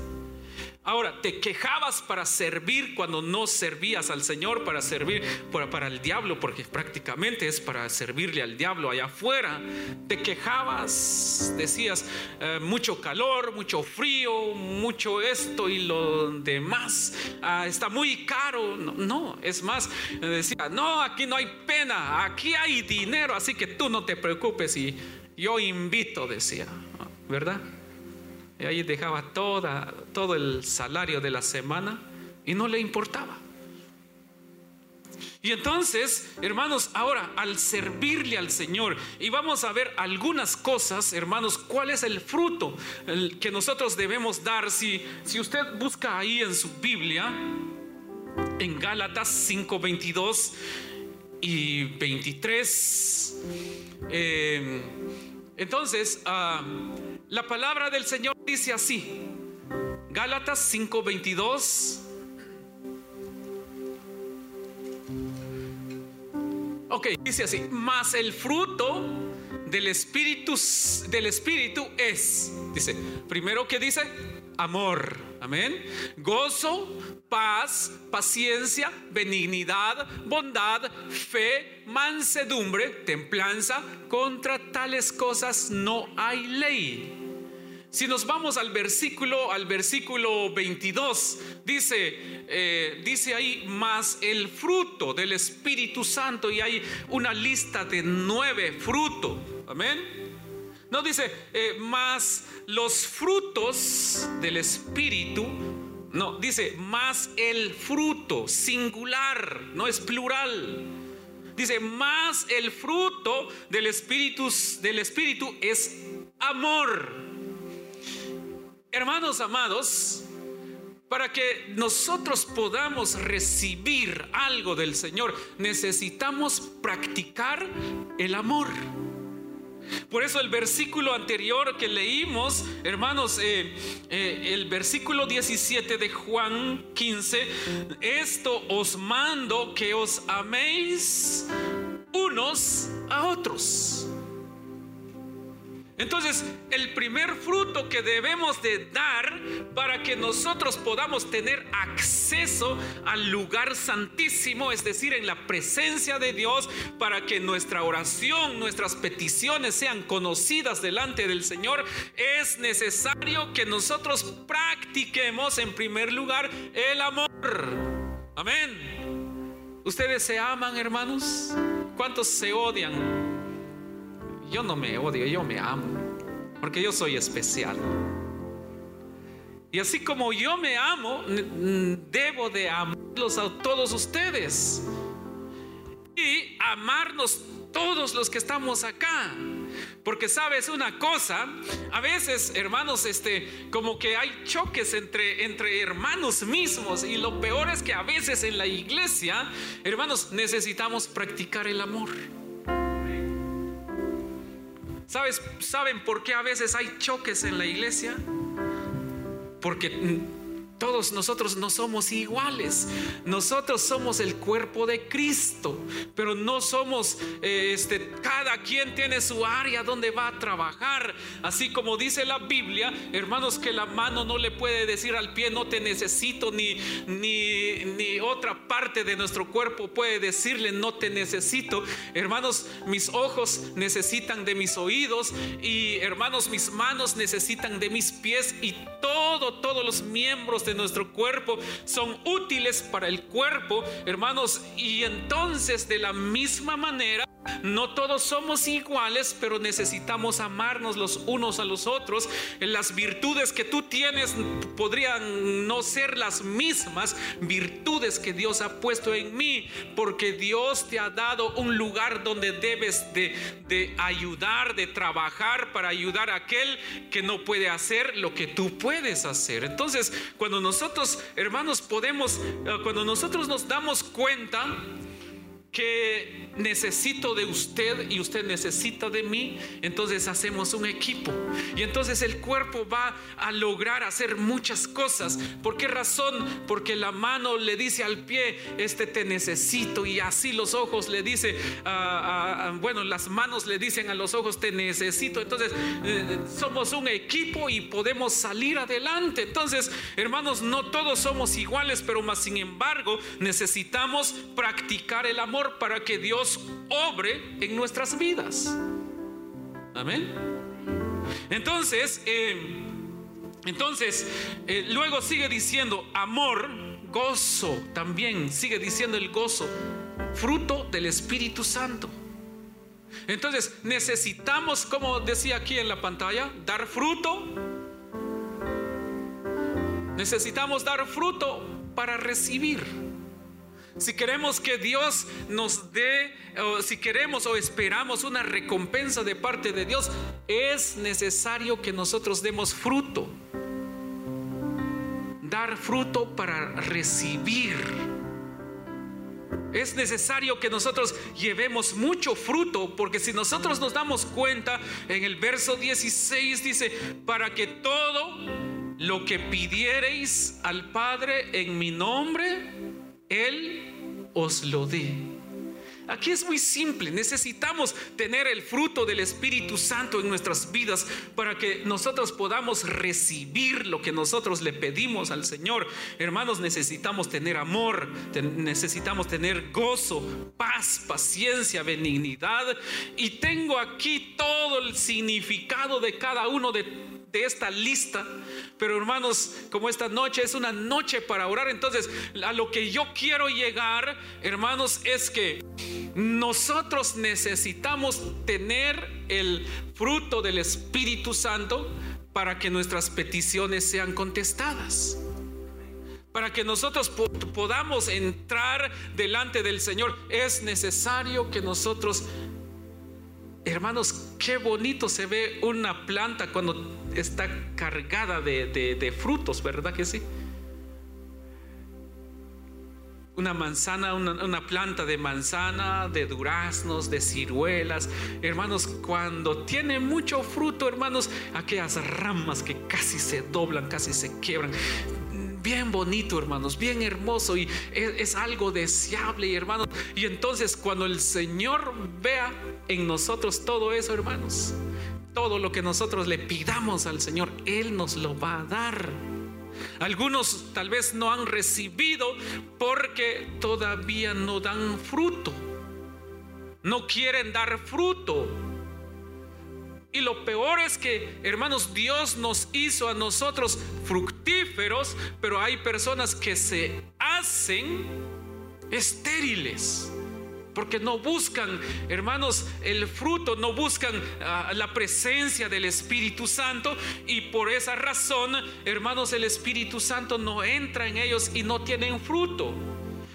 Ahora, 0.83 1.21
te 1.21 1.39
quejabas 1.39 2.01
para 2.01 2.25
servir 2.25 2.95
cuando 2.95 3.21
no 3.21 3.45
servías 3.45 4.09
al 4.09 4.23
Señor, 4.23 4.63
para 4.63 4.81
servir 4.81 5.21
para, 5.51 5.85
el 5.85 6.01
diablo, 6.01 6.39
porque 6.39 6.63
prácticamente 6.63 7.47
es 7.47 7.61
para 7.61 7.87
servirle 7.87 8.41
al 8.41 8.57
diablo 8.57 8.89
allá 8.89 9.05
afuera. 9.05 9.61
Te 10.07 10.23
quejabas, 10.23 11.53
decías, 11.55 12.09
eh, 12.39 12.57
mucho 12.59 12.99
calor, 12.99 13.53
mucho 13.53 13.83
frío, 13.83 14.55
mucho 14.55 15.21
esto 15.21 15.69
y 15.69 15.83
lo 15.83 16.31
demás. 16.31 17.15
Ah, 17.43 17.67
está 17.67 17.87
muy 17.87 18.25
caro. 18.25 18.75
No, 18.75 18.93
no, 18.93 19.37
es 19.43 19.61
más, 19.61 19.87
decía, 20.19 20.67
no, 20.67 21.03
aquí 21.03 21.27
no 21.27 21.35
hay 21.35 21.45
pena, 21.67 22.25
aquí 22.25 22.55
hay 22.55 22.81
dinero, 22.81 23.35
así 23.35 23.53
que 23.53 23.67
tú 23.67 23.87
no 23.87 24.03
te 24.03 24.15
preocupes 24.15 24.75
y 24.75 24.97
yo 25.37 25.59
invito, 25.59 26.25
decía, 26.25 26.65
¿verdad? 27.29 27.61
Ahí 28.65 28.83
dejaba 28.83 29.33
todo 29.33 30.35
el 30.35 30.63
salario 30.63 31.21
de 31.21 31.31
la 31.31 31.41
semana 31.41 31.99
y 32.45 32.53
no 32.53 32.67
le 32.67 32.79
importaba. 32.79 33.37
Y 35.43 35.51
entonces, 35.51 36.33
hermanos, 36.41 36.91
ahora 36.93 37.31
al 37.35 37.57
servirle 37.57 38.37
al 38.37 38.51
Señor, 38.51 38.95
y 39.19 39.29
vamos 39.29 39.63
a 39.63 39.71
ver 39.71 39.91
algunas 39.97 40.55
cosas, 40.55 41.13
hermanos, 41.13 41.57
cuál 41.57 41.89
es 41.89 42.03
el 42.03 42.21
fruto 42.21 42.77
que 43.39 43.49
nosotros 43.51 43.97
debemos 43.97 44.43
dar. 44.43 44.69
Si, 44.69 45.03
si 45.23 45.39
usted 45.39 45.79
busca 45.79 46.19
ahí 46.19 46.41
en 46.41 46.53
su 46.53 46.69
Biblia, 46.79 47.33
en 48.59 48.79
Gálatas 48.79 49.29
5, 49.29 49.79
22 49.79 50.53
y 51.41 51.85
23, 51.85 53.41
eh, 54.11 54.81
entonces, 55.57 56.21
ah, 56.25 56.63
la 57.31 57.47
palabra 57.47 57.89
del 57.89 58.05
Señor 58.05 58.35
dice 58.45 58.73
así, 58.73 59.21
Gálatas 60.09 60.59
5, 60.69 61.01
22 61.01 62.01
Ok, 66.89 67.07
dice 67.21 67.45
así, 67.45 67.61
más 67.71 68.13
el 68.15 68.33
fruto 68.33 69.01
del 69.67 69.87
espíritu, 69.87 70.55
del 71.09 71.25
espíritu 71.25 71.87
es, 71.97 72.51
dice, 72.73 72.93
primero 73.29 73.65
que 73.65 73.79
dice, 73.79 74.01
amor, 74.57 75.15
amén, 75.39 75.85
gozo, 76.17 76.89
paz, 77.29 77.93
paciencia, 78.11 78.91
benignidad, 79.09 80.05
bondad, 80.25 80.91
fe, 81.09 81.83
mansedumbre, 81.85 82.89
templanza, 83.05 83.81
contra 84.09 84.59
tales 84.73 85.13
cosas 85.13 85.71
no 85.71 86.09
hay 86.17 86.45
ley. 86.45 87.20
Si 87.91 88.07
nos 88.07 88.25
vamos 88.25 88.55
al 88.55 88.71
versículo, 88.71 89.51
al 89.51 89.65
versículo 89.65 90.53
22, 90.53 91.39
dice, 91.65 91.97
eh, 92.47 93.01
dice 93.03 93.35
ahí, 93.35 93.65
más 93.67 94.17
el 94.21 94.47
fruto 94.47 95.13
del 95.13 95.33
Espíritu 95.33 96.05
Santo, 96.05 96.49
y 96.49 96.61
hay 96.61 96.81
una 97.09 97.33
lista 97.33 97.83
de 97.83 98.01
nueve 98.01 98.71
frutos. 98.79 99.37
Amén. 99.67 99.99
No 100.89 101.01
dice, 101.01 101.29
eh, 101.51 101.75
más 101.79 102.45
los 102.67 103.05
frutos 103.05 104.25
del 104.39 104.55
Espíritu. 104.55 105.45
No, 106.13 106.37
dice, 106.37 106.75
más 106.77 107.29
el 107.35 107.73
fruto, 107.73 108.47
singular, 108.47 109.63
no 109.73 109.85
es 109.85 109.99
plural. 109.99 110.85
Dice, 111.57 111.81
más 111.81 112.45
el 112.49 112.71
fruto 112.71 113.49
del 113.69 113.87
Espíritu, 113.87 114.47
del 114.81 114.99
Espíritu 114.99 115.57
es 115.59 116.05
amor 116.39 117.30
Hermanos 118.93 119.39
amados, 119.39 120.23
para 121.07 121.31
que 121.31 121.73
nosotros 121.77 122.45
podamos 122.45 123.13
recibir 123.15 124.27
algo 124.33 124.75
del 124.75 124.95
Señor, 124.95 125.33
necesitamos 125.57 126.59
practicar 126.81 127.65
el 128.17 128.35
amor. 128.35 128.67
Por 130.09 130.23
eso 130.23 130.41
el 130.41 130.49
versículo 130.49 131.13
anterior 131.13 131.77
que 131.77 131.87
leímos, 131.87 132.65
hermanos, 132.83 133.39
eh, 133.41 133.73
eh, 134.09 134.51
el 134.53 134.67
versículo 134.67 135.25
17 135.25 135.97
de 135.97 136.09
Juan 136.09 136.85
15, 136.93 137.47
esto 138.01 138.61
os 138.67 138.97
mando 138.97 139.73
que 139.73 139.93
os 139.93 140.21
améis 140.27 141.47
unos 142.11 142.89
a 143.09 143.23
otros. 143.27 144.10
Entonces, 146.01 146.43
el 146.71 146.95
primer 146.95 147.35
fruto 147.35 147.87
que 147.87 148.01
debemos 148.01 148.59
de 148.63 148.85
dar 148.85 149.39
para 149.75 150.01
que 150.01 150.15
nosotros 150.15 150.75
podamos 150.77 151.29
tener 151.29 151.63
acceso 151.71 152.75
al 153.05 153.29
lugar 153.29 153.75
santísimo, 153.75 154.71
es 154.71 154.83
decir, 154.83 155.13
en 155.13 155.27
la 155.27 155.45
presencia 155.45 156.17
de 156.17 156.33
Dios, 156.33 156.67
para 156.97 157.27
que 157.27 157.39
nuestra 157.39 157.83
oración, 157.83 158.57
nuestras 158.59 158.95
peticiones 158.95 159.75
sean 159.75 160.01
conocidas 160.01 160.81
delante 160.81 161.27
del 161.27 161.43
Señor, 161.43 161.85
es 162.39 162.57
necesario 162.57 163.53
que 163.53 163.67
nosotros 163.67 164.23
practiquemos 164.47 165.59
en 165.59 165.71
primer 165.75 166.11
lugar 166.11 166.49
el 166.73 166.99
amor. 166.99 167.29
Amén. 168.35 169.81
¿Ustedes 169.85 170.23
se 170.23 170.39
aman, 170.39 170.75
hermanos? 170.77 171.53
¿Cuántos 171.95 172.27
se 172.27 172.53
odian? 172.53 173.30
Yo 174.51 174.61
no 174.63 174.75
me 174.75 174.97
odio, 174.97 175.25
yo 175.25 175.43
me 175.43 175.57
amo, 175.57 175.85
porque 176.59 176.81
yo 176.81 176.91
soy 176.91 177.15
especial. 177.15 177.77
Y 179.71 179.79
así 179.79 180.03
como 180.03 180.33
yo 180.33 180.57
me 180.57 180.75
amo, 180.75 181.23
debo 181.25 182.49
de 182.49 182.69
amarlos 182.69 183.37
a 183.37 183.49
todos 183.59 183.93
ustedes. 183.93 184.83
Y 186.17 186.57
amarnos 186.59 187.41
todos 187.71 188.13
los 188.13 188.29
que 188.29 188.37
estamos 188.37 188.83
acá. 188.83 189.33
Porque 190.03 190.27
sabes 190.27 190.67
una 190.67 190.99
cosa, 190.99 191.47
a 191.93 192.01
veces, 192.01 192.51
hermanos, 192.55 193.05
este, 193.05 193.69
como 193.71 193.97
que 193.97 194.17
hay 194.17 194.43
choques 194.43 194.93
entre, 194.93 195.45
entre 195.45 195.79
hermanos 195.79 196.43
mismos. 196.43 197.05
Y 197.05 197.15
lo 197.15 197.39
peor 197.39 197.69
es 197.69 197.81
que 197.81 197.93
a 197.93 198.03
veces 198.03 198.43
en 198.43 198.57
la 198.57 198.65
iglesia, 198.65 199.49
hermanos, 199.85 200.33
necesitamos 200.33 201.07
practicar 201.07 201.67
el 201.67 201.79
amor. 201.79 202.09
¿Sabes, 205.11 205.41
¿Saben 205.59 206.05
por 206.05 206.23
qué 206.23 206.33
a 206.33 206.41
veces 206.41 206.73
hay 206.73 206.95
choques 206.97 207.43
en 207.43 207.57
la 207.57 207.65
iglesia? 207.65 208.15
Porque 209.59 210.21
todos 210.81 211.11
nosotros 211.11 211.57
no 211.57 211.69
somos 211.69 212.11
iguales. 212.11 212.87
Nosotros 213.23 213.83
somos 213.83 214.19
el 214.19 214.37
cuerpo 214.37 214.87
de 214.87 215.07
Cristo, 215.07 215.79
pero 216.15 216.33
no 216.33 216.59
somos, 216.59 217.19
eh, 217.43 217.73
este, 217.75 218.09
cada 218.23 218.57
quien 218.63 218.95
tiene 218.95 219.21
su 219.21 219.45
área 219.45 219.83
donde 219.83 220.09
va 220.09 220.29
a 220.29 220.39
trabajar. 220.39 221.13
Así 221.43 221.71
como 221.71 221.97
dice 221.97 222.25
la 222.25 222.39
Biblia, 222.39 222.91
hermanos, 223.13 223.59
que 223.59 223.71
la 223.71 223.85
mano 223.85 224.25
no 224.25 224.39
le 224.39 224.49
puede 224.49 224.87
decir 224.87 225.15
al 225.15 225.35
pie, 225.35 225.51
no 225.51 225.67
te 225.67 225.79
necesito, 225.79 226.51
ni, 226.51 226.73
ni, 227.05 227.85
ni 227.85 228.19
otra 228.19 228.67
parte 228.67 229.03
de 229.03 229.15
nuestro 229.15 229.51
cuerpo 229.51 229.87
puede 229.87 230.17
decirle, 230.17 230.71
no 230.71 230.95
te 230.95 231.11
necesito. 231.11 231.83
Hermanos, 232.15 232.65
mis 232.87 233.09
ojos 233.09 233.65
necesitan 233.75 234.45
de 234.45 234.55
mis 234.55 234.75
oídos 234.77 235.31
y 235.61 235.97
hermanos, 235.97 236.49
mis 236.49 236.71
manos 236.71 237.17
necesitan 237.17 237.79
de 237.79 237.91
mis 237.91 238.11
pies 238.11 238.55
y 238.63 238.73
todo, 238.99 239.61
todos 239.61 239.85
los 239.85 240.01
miembros 240.01 240.65
de 240.65 240.70
nuestro 240.73 241.11
cuerpo 241.13 241.57
son 241.85 242.17
útiles 242.25 242.81
para 242.81 243.07
el 243.07 243.23
cuerpo, 243.23 243.83
hermanos, 244.05 244.61
y 244.75 245.03
entonces 245.03 245.87
de 245.87 245.99
la 245.99 246.13
misma 246.13 246.77
manera 246.77 247.25
no 247.63 247.93
todos 247.95 248.21
somos 248.23 248.67
iguales, 248.67 249.35
pero 249.39 249.57
necesitamos 249.57 250.39
amarnos 250.39 250.95
los 250.95 251.17
unos 251.25 251.59
a 251.59 251.65
los 251.65 251.87
otros. 251.87 252.29
Las 252.59 252.93
virtudes 252.93 253.51
que 253.51 253.63
tú 253.63 253.83
tienes 253.83 254.35
podrían 254.77 255.67
no 255.67 255.81
ser 255.81 256.17
las 256.17 256.43
mismas 256.43 257.15
virtudes 257.41 258.19
que 258.19 258.33
Dios 258.33 258.61
ha 258.61 258.79
puesto 258.79 259.13
en 259.13 259.35
mí, 259.35 259.67
porque 259.95 260.33
Dios 260.33 260.87
te 260.87 260.99
ha 260.99 261.09
dado 261.09 261.53
un 261.55 261.77
lugar 261.77 262.23
donde 262.23 262.51
debes 262.51 263.05
de, 263.13 263.95
ayudar, 263.97 264.75
de 264.75 264.87
trabajar 264.87 265.71
para 265.71 265.89
ayudar 265.89 266.29
a 266.29 266.35
aquel 266.35 266.79
que 267.09 267.23
no 267.23 267.43
puede 267.43 267.69
hacer 267.69 268.17
lo 268.17 268.33
que 268.35 268.47
tú 268.47 268.77
puedes 268.77 269.25
hacer. 269.25 269.63
Entonces, 269.63 270.13
cuando 270.37 270.61
nosotros, 270.61 271.19
hermanos, 271.35 271.81
podemos, 271.81 272.39
eh, 272.65 272.77
cuando 272.83 273.03
nosotros 273.03 273.47
nos 273.47 273.67
damos 273.67 274.03
cuenta, 274.03 274.65
que 275.71 276.49
necesito 276.57 277.33
de 277.33 277.45
usted 277.45 278.11
y 278.11 278.19
usted 278.19 278.45
necesita 278.45 279.09
de 279.09 279.23
mí, 279.23 279.57
entonces 279.81 280.27
hacemos 280.27 280.73
un 280.73 280.85
equipo. 280.85 281.31
Y 281.77 281.83
entonces 281.83 282.21
el 282.21 282.37
cuerpo 282.41 282.85
va 282.87 283.15
a 283.37 283.51
lograr 283.53 284.03
hacer 284.03 284.35
muchas 284.35 284.85
cosas. 284.87 285.39
¿Por 285.63 285.77
qué 285.77 285.87
razón? 285.87 286.63
Porque 286.67 286.97
la 286.97 287.13
mano 287.13 287.57
le 287.57 287.77
dice 287.77 288.03
al 288.03 288.19
pie, 288.19 288.59
este 288.77 289.07
te 289.07 289.23
necesito. 289.23 290.05
Y 290.05 290.19
así 290.19 290.51
los 290.51 290.73
ojos 290.73 291.07
le 291.07 291.23
dice, 291.23 291.57
bueno, 292.81 293.05
las 293.05 293.29
manos 293.29 293.65
le 293.65 293.79
dicen 293.79 294.09
a 294.09 294.13
los 294.13 294.33
ojos, 294.33 294.59
te 294.59 294.73
necesito. 294.73 295.41
Entonces 295.41 295.71
eh, 296.03 296.39
somos 296.59 296.91
un 296.91 297.07
equipo 297.07 297.69
y 297.69 297.81
podemos 297.81 298.33
salir 298.33 298.77
adelante. 298.77 299.43
Entonces, 299.43 299.89
hermanos, 300.17 300.61
no 300.61 300.91
todos 300.91 301.19
somos 301.19 301.55
iguales, 301.55 302.03
pero 302.05 302.21
más 302.21 302.39
sin 302.39 302.57
embargo 302.57 303.19
necesitamos 303.39 304.35
practicar 304.53 305.25
el 305.25 305.39
amor 305.39 305.60
para 305.79 306.03
que 306.03 306.17
Dios 306.17 306.59
obre 306.89 307.41
en 307.59 307.75
nuestras 307.75 308.17
vidas. 308.17 308.75
Amén. 309.93 310.33
Entonces, 311.49 312.21
eh, 312.25 312.81
entonces, 313.65 314.27
eh, 314.67 314.85
luego 314.89 315.21
sigue 315.21 315.47
diciendo 315.47 316.09
amor, 316.13 316.69
gozo, 317.11 317.77
también 317.93 318.51
sigue 318.51 318.79
diciendo 318.79 319.17
el 319.17 319.29
gozo, 319.29 319.67
fruto 320.33 320.87
del 320.91 321.05
Espíritu 321.05 321.63
Santo. 321.63 322.09
Entonces, 323.27 323.75
necesitamos, 323.83 324.85
como 324.85 325.19
decía 325.19 325.57
aquí 325.57 325.77
en 325.77 325.87
la 325.89 326.01
pantalla, 326.01 326.51
dar 326.65 326.87
fruto. 326.87 327.45
Necesitamos 330.17 330.83
dar 330.83 331.05
fruto 331.07 331.65
para 331.95 332.17
recibir. 332.17 333.10
Si 334.01 334.15
queremos 334.15 334.59
que 334.59 334.79
Dios 334.79 335.27
nos 335.47 335.93
dé, 335.93 336.33
o 336.59 336.81
si 336.81 336.97
queremos 336.97 337.45
o 337.45 337.55
esperamos 337.55 338.23
una 338.23 338.41
recompensa 338.41 339.23
de 339.23 339.35
parte 339.35 339.73
de 339.73 339.85
Dios, 339.85 340.09
es 340.47 340.97
necesario 340.97 341.83
que 341.83 341.93
nosotros 341.93 342.41
demos 342.41 342.73
fruto. 342.73 343.29
Dar 345.43 345.77
fruto 345.77 346.35
para 346.35 346.71
recibir. 346.81 347.75
Es 349.71 349.93
necesario 349.93 350.59
que 350.59 350.71
nosotros 350.71 351.13
llevemos 351.37 351.93
mucho 351.93 352.33
fruto, 352.33 352.95
porque 352.95 353.19
si 353.19 353.33
nosotros 353.33 353.79
nos 353.79 353.93
damos 353.93 354.25
cuenta, 354.25 354.79
en 355.09 355.23
el 355.23 355.35
verso 355.35 355.75
16 355.75 356.63
dice, 356.63 356.89
para 357.27 357.53
que 357.53 357.67
todo 357.67 358.39
lo 358.97 359.25
que 359.25 359.37
pidiereis 359.37 360.59
al 360.63 360.89
Padre 360.89 361.61
en 361.61 361.77
mi 361.77 361.91
nombre, 361.91 362.97
Él 363.29 363.90
os 364.33 364.63
lo 364.63 364.85
dé. 364.85 365.30
Aquí 366.11 366.31
es 366.31 366.43
muy 366.43 366.59
simple, 366.59 367.09
necesitamos 367.09 367.95
tener 368.17 368.45
el 368.45 368.61
fruto 368.61 369.05
del 369.05 369.21
Espíritu 369.21 369.77
Santo 369.77 370.19
en 370.19 370.27
nuestras 370.27 370.69
vidas 370.69 371.07
para 371.37 371.57
que 371.57 371.83
nosotros 371.85 372.33
podamos 372.33 372.83
recibir 372.83 373.87
lo 373.87 374.01
que 374.01 374.11
nosotros 374.11 374.61
le 374.61 374.73
pedimos 374.73 375.31
al 375.31 375.45
Señor. 375.45 375.87
Hermanos, 376.19 376.59
necesitamos 376.59 377.29
tener 377.29 377.55
amor, 377.55 378.09
necesitamos 378.57 379.29
tener 379.29 379.71
gozo, 379.71 380.51
paz, 380.57 381.01
paciencia, 381.07 381.81
benignidad. 381.81 382.77
Y 383.15 383.29
tengo 383.39 383.79
aquí 383.79 384.35
todo 384.37 384.79
el 384.79 384.97
significado 384.97 386.01
de 386.01 386.17
cada 386.17 386.49
uno 386.49 386.73
de, 386.73 386.83
de 387.31 387.45
esta 387.45 387.71
lista 387.71 388.27
pero 388.81 388.97
hermanos, 388.97 389.55
como 389.69 389.89
esta 389.89 390.09
noche 390.09 390.41
es 390.41 390.55
una 390.55 390.71
noche 390.71 391.21
para 391.21 391.47
orar, 391.47 391.69
entonces 391.69 392.09
a 392.43 392.51
lo 392.51 392.71
que 392.71 392.89
yo 392.89 393.05
quiero 393.13 393.47
llegar, 393.47 394.17
hermanos, 394.41 395.01
es 395.03 395.29
que 395.29 395.63
nosotros 396.15 397.15
necesitamos 397.15 398.21
tener 398.45 399.25
el 399.27 399.65
fruto 399.95 400.41
del 400.41 400.57
Espíritu 400.57 401.33
Santo 401.33 401.89
para 402.33 402.59
que 402.59 402.69
nuestras 402.69 403.09
peticiones 403.09 403.89
sean 403.89 404.13
contestadas. 404.13 405.17
Para 406.31 406.53
que 406.53 406.63
nosotros 406.63 407.09
podamos 407.09 408.07
entrar 408.07 408.91
delante 409.15 409.63
del 409.63 409.81
Señor, 409.81 410.17
es 410.29 410.63
necesario 410.63 411.51
que 411.51 411.61
nosotros 411.61 412.23
Hermanos, 413.63 414.33
qué 414.39 414.57
bonito 414.57 415.07
se 415.07 415.27
ve 415.27 415.59
una 415.61 416.07
planta 416.07 416.51
cuando 416.51 416.97
está 417.13 417.47
cargada 417.75 418.41
de, 418.41 419.13
frutos, 419.15 419.61
¿verdad 419.61 419.93
que 419.93 420.03
sí? 420.03 420.21
Una 423.37 423.53
manzana, 423.53 424.13
una, 424.13 424.67
planta 424.67 425.05
de 425.05 425.17
manzana, 425.17 426.09
de 426.09 426.25
duraznos, 426.25 427.09
de 427.09 427.21
ciruelas. 427.21 428.09
Hermanos, 428.41 428.87
cuando 428.87 429.63
tiene 429.63 429.99
mucho 429.99 430.43
fruto, 430.43 430.87
hermanos, 430.87 431.29
aquellas 431.53 431.95
ramas 432.17 432.61
que 432.61 432.85
casi 432.87 433.19
se 433.19 433.41
doblan, 433.41 433.87
casi 433.87 434.13
se 434.13 434.39
quiebran 434.41 434.71
bien 435.61 435.91
bonito, 435.91 436.39
hermanos, 436.39 436.77
bien 436.77 437.01
hermoso 437.01 437.55
y 437.55 437.67
es, 437.93 438.35
algo 438.35 438.71
deseable, 438.71 439.53
hermanos. 439.55 439.87
Y 440.15 440.25
entonces 440.25 440.75
cuando 440.75 441.05
el 441.05 441.19
Señor 441.19 441.93
vea 442.21 442.51
en 442.87 443.07
nosotros 443.07 443.63
todo 443.65 443.93
eso, 443.93 444.13
hermanos, 444.13 444.73
todo 445.33 445.59
lo 445.59 445.71
que 445.71 445.81
nosotros 445.81 446.27
le 446.27 446.39
pidamos 446.39 447.05
al 447.05 447.21
Señor, 447.21 447.49
Él 447.65 447.95
nos 447.95 448.17
lo 448.17 448.37
va 448.37 448.61
a 448.61 448.63
dar. 448.65 449.30
Algunos 449.99 450.73
tal 450.73 450.89
vez 450.89 451.13
no 451.13 451.31
han 451.31 451.45
recibido 451.45 452.35
porque 452.77 453.47
todavía 453.59 454.33
no 454.33 454.59
dan 454.59 454.99
fruto. 454.99 455.53
No 456.83 457.07
quieren 457.07 457.53
dar 457.53 457.79
fruto. 457.79 458.47
Y 460.13 460.19
lo 460.19 460.43
peor 460.43 460.79
es 460.79 460.97
que, 460.97 461.39
hermanos, 461.43 461.93
Dios 461.93 462.35
nos 462.35 462.67
hizo 462.73 463.07
a 463.07 463.13
nosotros 463.13 463.79
fructíferos, 464.03 465.15
pero 465.39 465.61
hay 465.61 465.77
personas 465.77 466.35
que 466.35 466.55
se 466.57 467.01
hacen 467.17 468.05
estériles. 468.91 470.11
Porque 470.73 470.99
no 470.99 471.19
buscan, 471.19 471.79
hermanos, 472.07 472.67
el 472.83 473.07
fruto, 473.07 473.55
no 473.55 473.73
buscan 473.73 474.21
ah, 474.41 474.71
la 474.73 474.93
presencia 474.93 475.67
del 475.67 475.85
Espíritu 475.85 476.47
Santo. 476.47 476.95
Y 477.27 477.41
por 477.51 477.69
esa 477.69 477.95
razón, 477.95 478.55
hermanos, 478.85 479.33
el 479.33 479.43
Espíritu 479.43 479.99
Santo 479.99 480.37
no 480.37 480.63
entra 480.63 481.07
en 481.07 481.17
ellos 481.17 481.51
y 481.53 481.63
no 481.63 481.83
tienen 481.83 482.19
fruto. 482.19 482.73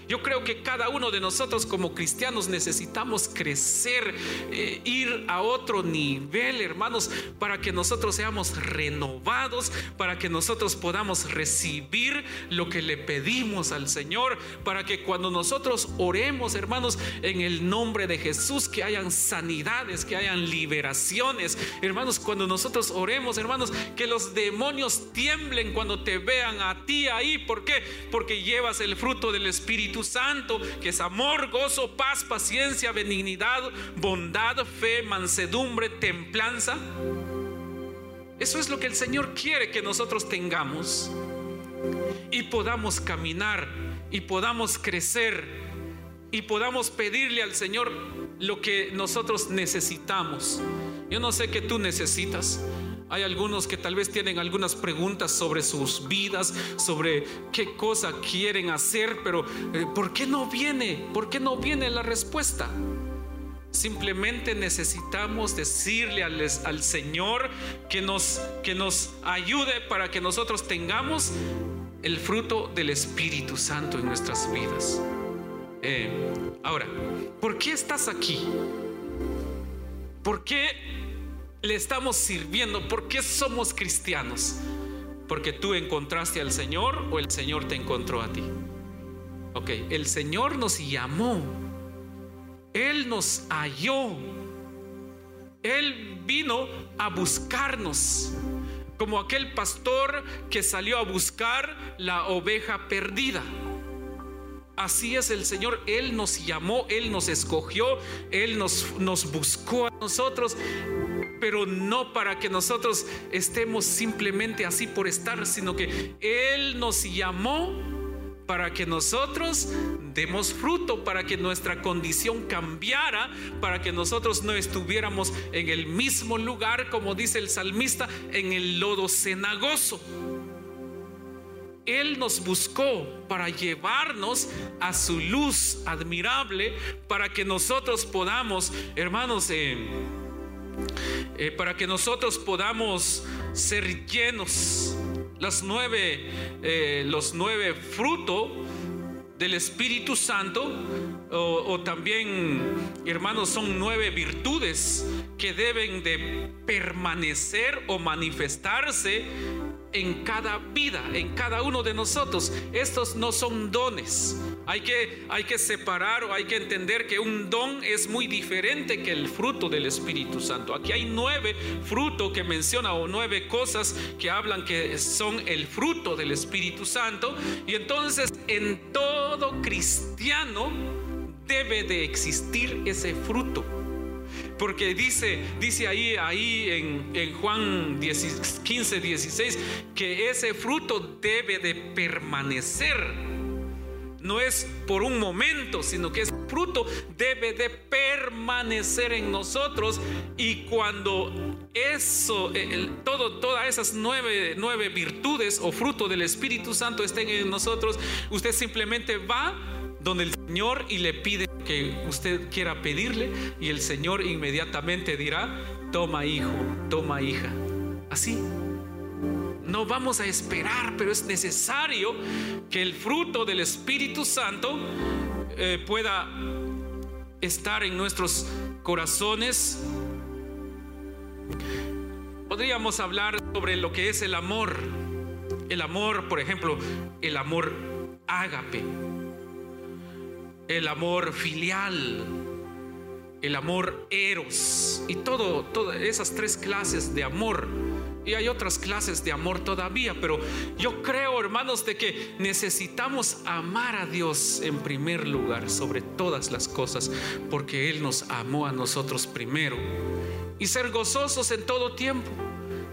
Yo 0.07 0.23
creo 0.23 0.43
que 0.43 0.61
cada 0.61 0.89
uno 0.89 1.11
de 1.11 1.19
nosotros 1.19 1.65
como 1.65 1.93
cristianos 1.93 2.47
necesitamos 2.47 3.29
crecer, 3.33 4.15
eh, 4.51 4.81
ir 4.85 5.25
a 5.27 5.41
otro 5.41 5.83
nivel, 5.83 6.61
hermanos, 6.61 7.09
para 7.39 7.59
que 7.59 7.73
nosotros 7.73 8.15
seamos 8.15 8.55
renovados, 8.55 9.71
para 9.97 10.17
que 10.17 10.29
nosotros 10.29 10.75
podamos 10.75 11.31
recibir 11.31 12.23
lo 12.49 12.69
que 12.69 12.81
le 12.81 12.97
pedimos 12.97 13.71
al 13.71 13.89
Señor, 13.89 14.37
para 14.63 14.85
que 14.85 15.03
cuando 15.03 15.29
nosotros 15.29 15.89
oremos, 15.97 16.55
hermanos, 16.55 16.97
en 17.21 17.41
el 17.41 17.69
nombre 17.69 18.07
de 18.07 18.17
Jesús, 18.17 18.69
que 18.69 18.83
hayan 18.83 19.11
sanidades, 19.11 20.05
que 20.05 20.15
hayan 20.15 20.49
liberaciones, 20.49 21.57
hermanos, 21.81 22.19
cuando 22.19 22.47
nosotros 22.47 22.91
oremos, 22.91 23.37
hermanos, 23.37 23.73
que 23.95 24.07
los 24.07 24.33
demonios 24.33 25.11
tiemblen 25.11 25.73
cuando 25.73 26.03
te 26.03 26.17
vean 26.17 26.61
a 26.61 26.85
ti 26.85 27.07
ahí. 27.07 27.37
¿Por 27.37 27.65
qué? 27.65 27.83
Porque 28.11 28.41
llevas 28.41 28.79
el 28.79 28.95
fruto 28.95 29.31
del 29.31 29.47
Espíritu 29.47 29.96
Santo, 30.03 30.59
que 30.81 30.89
es 30.89 31.01
amor, 31.01 31.49
gozo, 31.49 31.95
paz, 31.95 32.23
paciencia, 32.23 32.91
benignidad, 32.91 33.63
bondad, 33.95 34.65
fe, 34.65 35.03
mansedumbre, 35.03 35.89
templanza. 35.89 36.77
Eso 38.39 38.59
es 38.59 38.69
lo 38.69 38.79
que 38.79 38.87
el 38.87 38.95
Señor 38.95 39.33
quiere 39.33 39.71
que 39.71 39.81
nosotros 39.81 40.29
tengamos 40.29 41.11
y 42.31 42.43
podamos 42.43 43.01
caminar 43.01 43.67
y 44.11 44.21
podamos 44.21 44.77
crecer 44.77 45.43
y 46.31 46.43
podamos 46.43 46.91
pedirle 46.91 47.41
al 47.41 47.55
Señor 47.55 47.91
lo 48.39 48.61
que 48.61 48.91
nosotros 48.93 49.49
necesitamos. 49.49 50.61
Yo 51.09 51.19
no 51.19 51.31
sé 51.31 51.49
qué 51.49 51.61
tú 51.61 51.79
necesitas. 51.79 52.59
Hay 53.09 53.23
algunos 53.23 53.67
que 53.67 53.77
tal 53.77 53.95
vez 53.95 54.11
tienen 54.11 54.37
algunas 54.37 54.75
preguntas 54.75 55.31
sobre 55.31 55.61
sus 55.61 56.07
vidas, 56.09 56.53
sobre 56.75 57.25
qué 57.53 57.75
cosa 57.75 58.13
quieren 58.19 58.69
hacer, 58.69 59.19
pero 59.23 59.45
eh, 59.73 59.85
¿por 59.95 60.11
qué 60.11 60.27
no 60.27 60.47
viene? 60.47 61.05
¿Por 61.13 61.29
qué 61.29 61.39
no 61.39 61.55
viene 61.55 61.89
la 61.89 62.01
respuesta? 62.01 62.69
Simplemente 63.71 64.55
necesitamos 64.55 65.55
decirle 65.55 66.23
al, 66.23 66.83
Señor 66.83 67.49
que 67.89 68.01
nos, 68.01 68.41
que 68.61 68.75
nos 68.75 69.13
ayude 69.23 69.81
para 69.87 70.11
que 70.11 70.19
nosotros 70.19 70.67
tengamos 70.67 71.31
el 72.03 72.17
fruto 72.17 72.69
del 72.75 72.89
Espíritu 72.89 73.55
Santo 73.55 73.99
en 73.99 74.05
nuestras 74.05 74.51
vidas. 74.51 75.01
Eh, 75.81 76.09
ahora, 76.63 76.87
¿por 77.39 77.57
qué 77.57 77.71
estás 77.71 78.09
aquí? 78.09 78.39
¿Por 80.23 80.43
qué 80.43 81.06
le 81.61 81.75
estamos 81.75 82.15
sirviendo? 82.15 82.87
¿Por 82.87 83.07
qué 83.07 83.21
somos 83.21 83.73
cristianos? 83.73 84.55
¿Porque 85.27 85.53
tú 85.53 85.73
encontraste 85.73 86.39
al 86.41 86.51
Señor 86.51 87.07
o 87.11 87.19
el 87.19 87.29
Señor 87.31 87.67
te 87.67 87.75
encontró 87.75 88.21
a 88.21 88.31
ti? 88.31 88.43
Ok, 89.53 89.69
el 89.89 90.05
Señor 90.05 90.57
nos 90.57 90.79
llamó. 90.79 91.41
Él 92.73 93.09
nos 93.09 93.45
halló. 93.49 94.15
Él 95.63 96.21
vino 96.25 96.67
a 96.97 97.09
buscarnos. 97.09 98.33
Como 98.97 99.19
aquel 99.19 99.53
pastor 99.53 100.23
que 100.49 100.63
salió 100.63 100.97
a 100.97 101.03
buscar 101.03 101.95
la 101.97 102.27
oveja 102.27 102.87
perdida. 102.87 103.43
Así 104.75 105.15
es 105.15 105.31
el 105.31 105.43
Señor, 105.43 105.81
Él 105.87 106.15
nos 106.15 106.45
llamó, 106.45 106.85
Él 106.87 107.11
nos 107.11 107.29
escogió, 107.29 107.97
Él 108.29 108.59
nos, 108.59 108.93
nos 108.99 109.31
buscó 109.31 109.87
a 109.87 109.89
nosotros 109.89 110.55
pero 111.39 111.65
no 111.65 112.13
para 112.13 112.39
que 112.39 112.49
nosotros 112.49 113.05
estemos 113.31 113.85
simplemente 113.85 114.65
así 114.65 114.87
por 114.87 115.07
estar, 115.07 115.45
sino 115.45 115.75
que 115.75 116.15
Él 116.19 116.79
nos 116.79 117.03
llamó 117.03 117.97
para 118.47 118.73
que 118.73 118.85
nosotros 118.85 119.69
demos 120.13 120.53
fruto, 120.53 121.03
para 121.03 121.25
que 121.25 121.37
nuestra 121.37 121.81
condición 121.81 122.47
cambiara, 122.47 123.29
para 123.59 123.81
que 123.81 123.91
nosotros 123.91 124.41
no 124.41 124.53
estuviéramos 124.53 125.33
en 125.51 125.69
el 125.69 125.85
mismo 125.85 126.37
lugar, 126.37 126.89
como 126.89 127.13
dice 127.13 127.39
el 127.39 127.49
salmista, 127.49 128.07
en 128.31 128.53
el 128.53 128.79
lodo 128.79 129.09
cenagoso. 129.09 130.01
Él 131.85 132.19
nos 132.19 132.43
buscó 132.43 133.07
para 133.29 133.49
llevarnos 133.49 134.49
a 134.79 134.93
su 134.93 135.19
luz 135.19 135.83
admirable, 135.85 136.73
para 137.07 137.31
que 137.31 137.45
nosotros 137.45 138.05
podamos, 138.05 138.73
hermanos, 138.95 139.49
eh, 139.51 139.77
eh, 141.37 141.51
para 141.51 141.75
que 141.75 141.87
nosotros 141.87 142.37
podamos 142.37 143.23
ser 143.53 144.05
llenos. 144.05 144.95
Las 145.39 145.61
nueve, 145.61 146.31
eh, 146.63 147.03
los 147.05 147.33
nueve 147.33 147.75
frutos 147.75 148.49
del 149.37 149.53
Espíritu 149.53 150.15
Santo, 150.15 150.71
o, 151.31 151.63
o, 151.67 151.81
también, 151.81 152.61
hermanos, 153.05 153.49
son 153.49 153.77
nueve 153.77 154.09
virtudes 154.09 155.05
que 155.37 155.53
deben 155.53 156.01
de 156.03 156.49
permanecer 156.65 157.83
o 157.87 157.99
manifestarse 157.99 159.25
en 159.93 160.23
cada 160.23 160.57
vida, 160.57 161.03
en 161.13 161.33
cada 161.35 161.61
uno 161.61 161.83
de 161.83 161.93
nosotros. 161.93 162.51
Estos 162.73 163.15
no 163.15 163.31
son 163.31 163.71
dones. 163.71 164.39
Hay 164.65 164.81
que, 164.81 165.25
hay 165.29 165.43
que 165.43 165.57
separar 165.57 166.25
o 166.25 166.33
hay 166.33 166.45
que 166.45 166.57
entender 166.57 167.07
que 167.07 167.19
un 167.19 167.49
don 167.49 167.83
es 167.83 168.09
muy 168.09 168.27
diferente 168.27 169.01
que 169.01 169.11
el 169.11 169.27
fruto 169.29 169.69
del 169.69 169.85
Espíritu 169.85 170.41
Santo. 170.41 170.75
Aquí 170.75 170.91
hay 170.91 171.05
nueve 171.05 171.55
frutos 171.83 172.33
que 172.33 172.43
menciona 172.43 172.93
o 172.93 173.07
nueve 173.07 173.47
cosas 173.47 173.95
que 174.19 174.29
hablan 174.29 174.65
que 174.65 174.97
son 174.97 175.47
el 175.47 175.67
fruto 175.67 176.15
del 176.15 176.31
Espíritu 176.31 176.85
Santo. 176.85 177.35
Y 177.65 177.75
entonces 177.75 178.33
en 178.47 178.91
todo 178.91 179.61
cristiano 179.61 180.69
debe 181.47 181.83
de 181.83 182.03
existir 182.03 182.81
ese 182.85 183.15
fruto. 183.15 183.76
Porque 184.57 184.95
dice, 184.95 185.39
dice 185.59 185.87
ahí, 185.87 186.15
ahí 186.15 186.69
en, 187.13 187.33
Juan 187.33 187.99
15, 187.99 188.99
16, 188.99 189.59
que 189.93 190.29
ese 190.29 190.53
fruto 190.53 191.19
debe 191.21 191.59
de 191.59 191.75
permanecer. 191.75 192.97
No 194.19 194.41
es 194.41 194.67
por 194.87 195.03
un 195.03 195.19
momento, 195.19 195.83
sino 195.83 196.11
que 196.11 196.21
ese 196.21 196.33
fruto 196.47 196.85
debe 197.15 197.53
de 197.53 197.69
permanecer 197.69 199.13
en 199.13 199.31
nosotros. 199.31 200.01
Y 200.37 200.63
cuando 200.63 201.31
eso, 201.73 202.51
todo, 203.03 203.39
todas 203.39 203.67
esas 203.67 203.93
nueve, 203.93 204.55
nueve 204.57 204.89
virtudes 204.89 205.59
o 205.61 205.71
fruto 205.71 206.07
del 206.07 206.23
Espíritu 206.23 206.73
Santo 206.73 207.03
estén 207.03 207.29
en 207.29 207.49
nosotros, 207.49 207.99
usted 208.31 208.51
simplemente 208.51 209.17
va 209.17 209.55
donde 209.99 210.23
el 210.23 210.33
Señor 210.33 210.85
y 210.89 210.97
le 210.97 211.13
pide 211.13 211.47
que 211.67 212.05
usted 212.07 212.49
quiera 212.49 212.81
pedirle 212.81 213.29
y 213.59 213.67
el 213.67 213.81
Señor 213.81 214.25
inmediatamente 214.25 215.17
dirá, 215.17 215.59
toma 215.91 216.25
hijo, 216.25 216.49
toma 216.89 217.21
hija. 217.21 217.51
Así. 218.09 218.39
No 219.65 219.85
vamos 219.85 220.21
a 220.21 220.25
esperar, 220.25 220.95
pero 220.97 221.11
es 221.11 221.25
necesario 221.25 222.15
que 222.69 222.81
el 222.81 222.93
fruto 222.93 223.43
del 223.43 223.59
Espíritu 223.59 224.23
Santo 224.23 224.79
eh, 225.57 225.83
pueda 225.85 226.25
estar 227.41 227.83
en 227.83 227.97
nuestros 227.97 228.47
corazones. 228.81 229.83
Podríamos 232.47 233.01
hablar 233.01 233.35
sobre 233.53 233.75
lo 233.75 233.91
que 233.91 234.07
es 234.07 234.21
el 234.21 234.35
amor. 234.35 234.73
El 235.67 235.81
amor, 235.81 236.29
por 236.29 236.39
ejemplo, 236.39 236.77
el 237.21 237.35
amor 237.35 237.73
ágape 238.25 239.16
el 240.67 240.87
amor 240.87 241.33
filial, 241.33 242.25
el 243.41 243.55
amor 243.55 244.07
eros 244.09 245.03
y 245.07 245.15
todas 245.15 245.95
esas 246.01 246.31
tres 246.31 246.57
clases 246.57 247.13
de 247.15 247.23
amor. 247.23 247.67
Y 248.25 248.33
hay 248.33 248.49
otras 248.49 248.77
clases 248.77 249.23
de 249.23 249.31
amor 249.31 249.59
todavía, 249.59 250.13
pero 250.19 250.37
yo 250.77 251.01
creo, 251.01 251.39
hermanos, 251.39 251.85
de 251.85 251.95
que 251.95 252.35
necesitamos 252.39 253.37
amar 253.45 253.95
a 253.95 254.05
Dios 254.05 254.59
en 254.61 254.79
primer 254.79 255.25
lugar 255.25 255.69
sobre 255.69 256.01
todas 256.01 256.51
las 256.51 256.67
cosas, 256.67 257.09
porque 257.49 257.89
Él 257.89 258.03
nos 258.03 258.23
amó 258.23 258.65
a 258.65 258.73
nosotros 258.73 259.27
primero. 259.27 259.77
Y 260.59 260.67
ser 260.67 260.91
gozosos 260.91 261.51
en 261.51 261.65
todo 261.65 261.95
tiempo. 261.95 262.29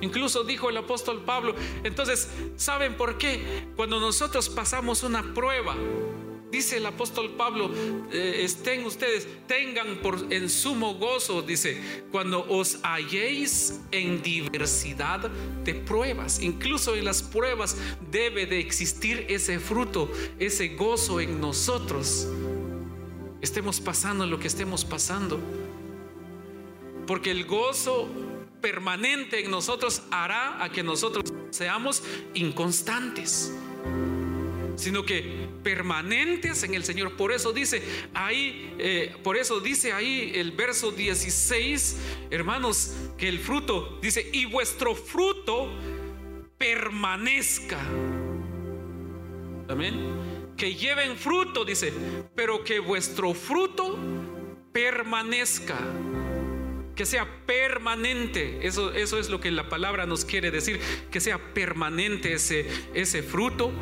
Incluso 0.01 0.45
dijo 0.45 0.71
el 0.71 0.77
apóstol 0.77 1.25
Pablo, 1.25 1.57
entonces, 1.83 2.29
¿saben 2.55 2.97
por 2.97 3.19
qué? 3.19 3.67
Cuando 3.75 3.99
nosotros 3.99 4.49
pasamos 4.49 5.03
una 5.03 5.35
prueba, 5.35 5.75
Dice 6.51 6.77
el 6.77 6.87
apóstol 6.87 7.35
Pablo, 7.37 7.71
eh, 8.13 8.43
estén 8.45 8.85
ustedes, 8.85 9.27
tengan 9.49 9.97
por 9.97 10.33
en 10.33 10.49
sumo 10.49 10.95
gozo, 10.95 11.43
dice, 11.43 11.81
cuando 12.13 12.47
os 12.49 12.79
halléis 12.85 13.81
en 13.91 14.23
diversidad 14.23 15.29
de 15.65 15.75
pruebas. 15.75 16.41
Incluso 16.41 16.95
en 16.95 17.07
las 17.07 17.23
pruebas 17.23 17.77
debe 18.11 18.47
de 18.47 18.61
existir 18.61 19.27
ese 19.29 19.59
fruto, 19.59 20.11
ese 20.39 20.69
gozo 20.69 21.21
en 21.21 21.41
nosotros. 21.41 22.29
Estemos 23.41 23.81
pasando 23.81 24.25
lo 24.27 24.39
que 24.39 24.47
estemos 24.47 24.85
pasando. 24.85 25.41
Porque 27.07 27.33
el 27.33 27.47
gozo 27.47 28.09
permanente 28.61 29.45
en 29.45 29.51
nosotros 29.51 30.03
hará 30.11 30.63
a 30.63 30.71
que 30.71 30.83
nosotros 30.83 31.33
seamos 31.51 32.03
inconstantes 32.33 33.53
sino 34.77 35.05
que 35.05 35.49
permanentes 35.63 36.63
en 36.63 36.75
el 36.75 36.85
Señor. 36.85 37.17
Por 37.17 37.33
eso 37.33 37.53
dice 37.53 37.83
ahí, 38.15 38.75
eh, 38.79 39.15
por 39.23 39.37
eso 39.37 39.61
dice 39.61 39.93
ahí 39.93 40.33
el 40.35 40.53
verso 40.53 40.91
16, 40.91 41.97
hermanos, 42.31 42.95
que 43.17 43.29
el 43.29 43.39
fruto 43.39 43.99
dice, 44.03 44.29
y 44.33 44.47
vuestro 44.47 44.95
fruto 44.95 45.71
permanezca. 46.59 47.81
Amén. 49.69 50.55
Que 50.57 50.75
lleven 50.75 51.17
fruto, 51.17 51.65
dice, 51.65 51.93
pero 52.35 52.63
que 52.63 52.79
vuestro 52.79 53.35
fruto 53.35 53.99
permanezca 54.73 55.79
que 56.95 57.07
sea 57.07 57.45
permanente. 57.45 58.67
Eso, 58.67 58.93
eso 58.93 59.19
es 59.19 59.29
lo 59.29 59.41
que 59.41 59.51
la 59.51 59.69
palabra 59.69 60.07
nos 60.07 60.25
quiere 60.25 60.51
decir, 60.51 60.81
que 61.11 61.21
sea 61.21 61.53
permanente 61.53 62.35
ese, 62.35 62.67
ese 62.95 63.23
fruto 63.23 63.73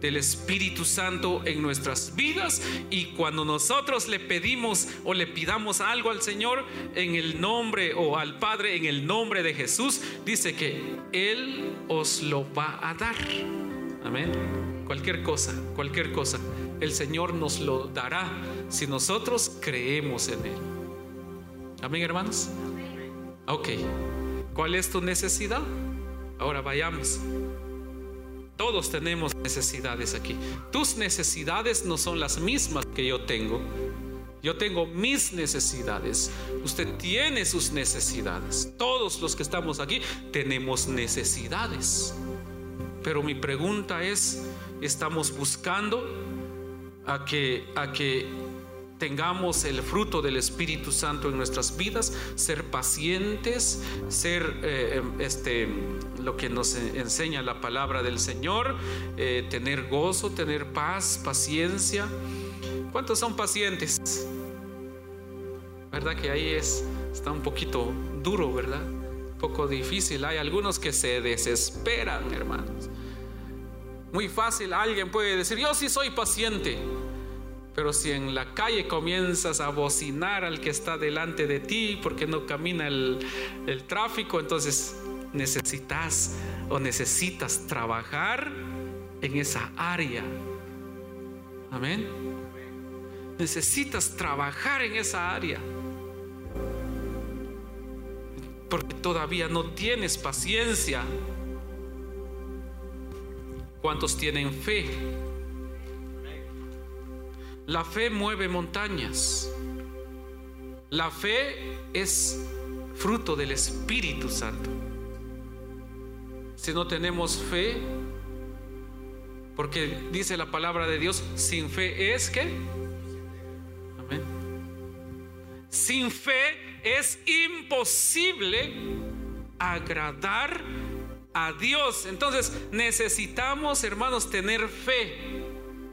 del 0.00 0.16
Espíritu 0.16 0.84
Santo 0.84 1.42
en 1.44 1.62
nuestras 1.62 2.14
vidas 2.16 2.62
y 2.90 3.06
cuando 3.16 3.44
nosotros 3.44 4.08
le 4.08 4.20
pedimos 4.20 4.88
o 5.04 5.14
le 5.14 5.26
pidamos 5.26 5.80
algo 5.80 6.10
al 6.10 6.22
Señor 6.22 6.64
en 6.94 7.14
el 7.14 7.40
nombre 7.40 7.94
o 7.94 8.16
al 8.16 8.38
Padre 8.38 8.76
en 8.76 8.86
el 8.86 9.06
nombre 9.06 9.42
de 9.42 9.54
Jesús, 9.54 10.00
dice 10.24 10.54
que 10.54 10.80
Él 11.12 11.72
os 11.88 12.22
lo 12.22 12.46
va 12.54 12.78
a 12.82 12.94
dar. 12.94 13.16
Amén. 14.04 14.32
Cualquier 14.86 15.22
cosa, 15.22 15.54
cualquier 15.74 16.12
cosa, 16.12 16.40
el 16.80 16.92
Señor 16.92 17.34
nos 17.34 17.60
lo 17.60 17.86
dará 17.88 18.28
si 18.68 18.86
nosotros 18.86 19.58
creemos 19.60 20.28
en 20.28 20.46
Él. 20.46 20.80
Amén, 21.82 22.02
hermanos. 22.02 22.50
Ok. 23.46 23.68
¿Cuál 24.54 24.74
es 24.74 24.90
tu 24.90 25.00
necesidad? 25.00 25.62
Ahora 26.38 26.60
vayamos. 26.60 27.20
Todos 28.60 28.90
tenemos 28.90 29.34
necesidades 29.36 30.14
aquí. 30.14 30.36
Tus 30.70 30.98
necesidades 30.98 31.86
no 31.86 31.96
son 31.96 32.20
las 32.20 32.38
mismas 32.38 32.84
que 32.84 33.06
yo 33.06 33.22
tengo. 33.22 33.58
Yo 34.42 34.58
tengo 34.58 34.84
mis 34.84 35.32
necesidades. 35.32 36.30
Usted 36.62 36.98
tiene 36.98 37.46
sus 37.46 37.72
necesidades. 37.72 38.70
Todos 38.76 39.18
los 39.22 39.34
que 39.34 39.44
estamos 39.44 39.80
aquí 39.80 40.02
tenemos 40.30 40.88
necesidades. 40.88 42.14
Pero 43.02 43.22
mi 43.22 43.34
pregunta 43.34 44.02
es, 44.02 44.42
¿estamos 44.82 45.34
buscando 45.34 46.04
a 47.06 47.24
que, 47.24 47.64
a 47.74 47.92
que 47.92 48.26
tengamos 49.00 49.64
el 49.64 49.82
fruto 49.82 50.22
del 50.22 50.36
Espíritu 50.36 50.92
Santo 50.92 51.30
en 51.30 51.36
nuestras 51.36 51.76
vidas, 51.76 52.16
ser 52.36 52.64
pacientes, 52.64 53.82
ser 54.08 54.60
eh, 54.62 55.02
este, 55.18 55.68
lo 56.22 56.36
que 56.36 56.48
nos 56.48 56.76
enseña 56.76 57.42
la 57.42 57.60
palabra 57.60 58.02
del 58.04 58.20
Señor, 58.20 58.76
eh, 59.16 59.44
tener 59.50 59.88
gozo, 59.88 60.30
tener 60.30 60.72
paz, 60.72 61.20
paciencia. 61.24 62.06
¿Cuántos 62.92 63.18
son 63.18 63.34
pacientes? 63.34 64.28
¿Verdad 65.90 66.14
que 66.14 66.30
ahí 66.30 66.50
es, 66.50 66.84
está 67.12 67.32
un 67.32 67.40
poquito 67.40 67.92
duro, 68.22 68.52
verdad? 68.52 68.82
Un 68.82 69.38
poco 69.38 69.66
difícil. 69.66 70.24
Hay 70.26 70.36
algunos 70.36 70.78
que 70.78 70.92
se 70.92 71.22
desesperan, 71.22 72.32
hermanos. 72.34 72.90
Muy 74.12 74.28
fácil, 74.28 74.74
alguien 74.74 75.10
puede 75.10 75.36
decir, 75.36 75.56
yo 75.56 75.72
sí 75.72 75.88
soy 75.88 76.10
paciente. 76.10 76.78
Pero 77.80 77.94
si 77.94 78.10
en 78.10 78.34
la 78.34 78.52
calle 78.52 78.86
comienzas 78.86 79.58
a 79.58 79.70
bocinar 79.70 80.44
al 80.44 80.60
que 80.60 80.68
está 80.68 80.98
delante 80.98 81.46
de 81.46 81.60
ti 81.60 81.98
porque 82.02 82.26
no 82.26 82.44
camina 82.44 82.86
el, 82.86 83.24
tráfico, 83.86 84.38
entonces 84.38 85.00
necesitas 85.32 86.36
o 86.68 86.78
necesitas 86.78 87.66
trabajar 87.66 88.52
en 89.22 89.34
esa 89.38 89.72
área. 89.78 90.22
Amén. 91.70 92.06
Necesitas 93.38 94.14
trabajar 94.14 94.82
en 94.82 94.96
esa 94.96 95.34
área. 95.34 95.58
Porque 98.68 98.92
todavía 98.92 99.48
no 99.48 99.70
tienes 99.70 100.18
paciencia. 100.18 101.02
¿Cuántos 103.80 104.18
tienen 104.18 104.52
fe? 104.52 105.29
La 107.70 107.84
fe 107.84 108.10
mueve 108.10 108.48
montañas. 108.48 109.48
La 110.90 111.08
fe 111.08 111.78
es 111.92 112.44
fruto 112.96 113.36
del 113.36 113.52
Espíritu 113.52 114.28
Santo. 114.28 114.68
Si 116.56 116.74
no 116.74 116.88
tenemos 116.88 117.36
fe, 117.36 117.80
Porque 119.54 120.08
dice 120.10 120.36
la 120.36 120.50
palabra 120.50 120.88
de 120.88 120.98
Dios, 120.98 121.22
sin 121.36 121.70
fe 121.70 122.12
es 122.14 122.28
que... 122.30 122.50
Sin 125.68 126.10
fe 126.10 126.80
es 126.82 127.20
imposible 127.26 128.72
agradar 129.60 130.64
a 131.32 131.52
Dios. 131.52 132.06
Entonces 132.06 132.52
necesitamos, 132.72 133.84
hermanos, 133.84 134.28
tener 134.28 134.66
fe. 134.66 135.49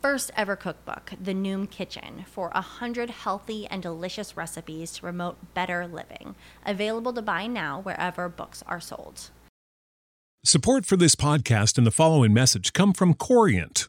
first 0.00 0.30
ever 0.36 0.56
cookbook, 0.56 1.12
The 1.20 1.34
Noom 1.34 1.70
Kitchen, 1.70 2.24
for 2.26 2.50
a 2.54 2.60
hundred 2.60 3.10
healthy 3.10 3.66
and 3.66 3.82
delicious 3.82 4.36
recipes 4.36 4.92
to 4.92 5.02
promote 5.02 5.54
better 5.54 5.86
living. 5.86 6.34
Available 6.64 7.12
to 7.12 7.22
buy 7.22 7.46
now 7.46 7.80
wherever 7.80 8.28
books 8.28 8.62
are 8.66 8.80
sold. 8.80 9.30
Support 10.44 10.86
for 10.86 10.96
this 10.96 11.14
podcast 11.14 11.78
and 11.78 11.86
the 11.86 11.90
following 11.90 12.32
message 12.32 12.72
come 12.72 12.92
from 12.92 13.12
Corient. 13.12 13.88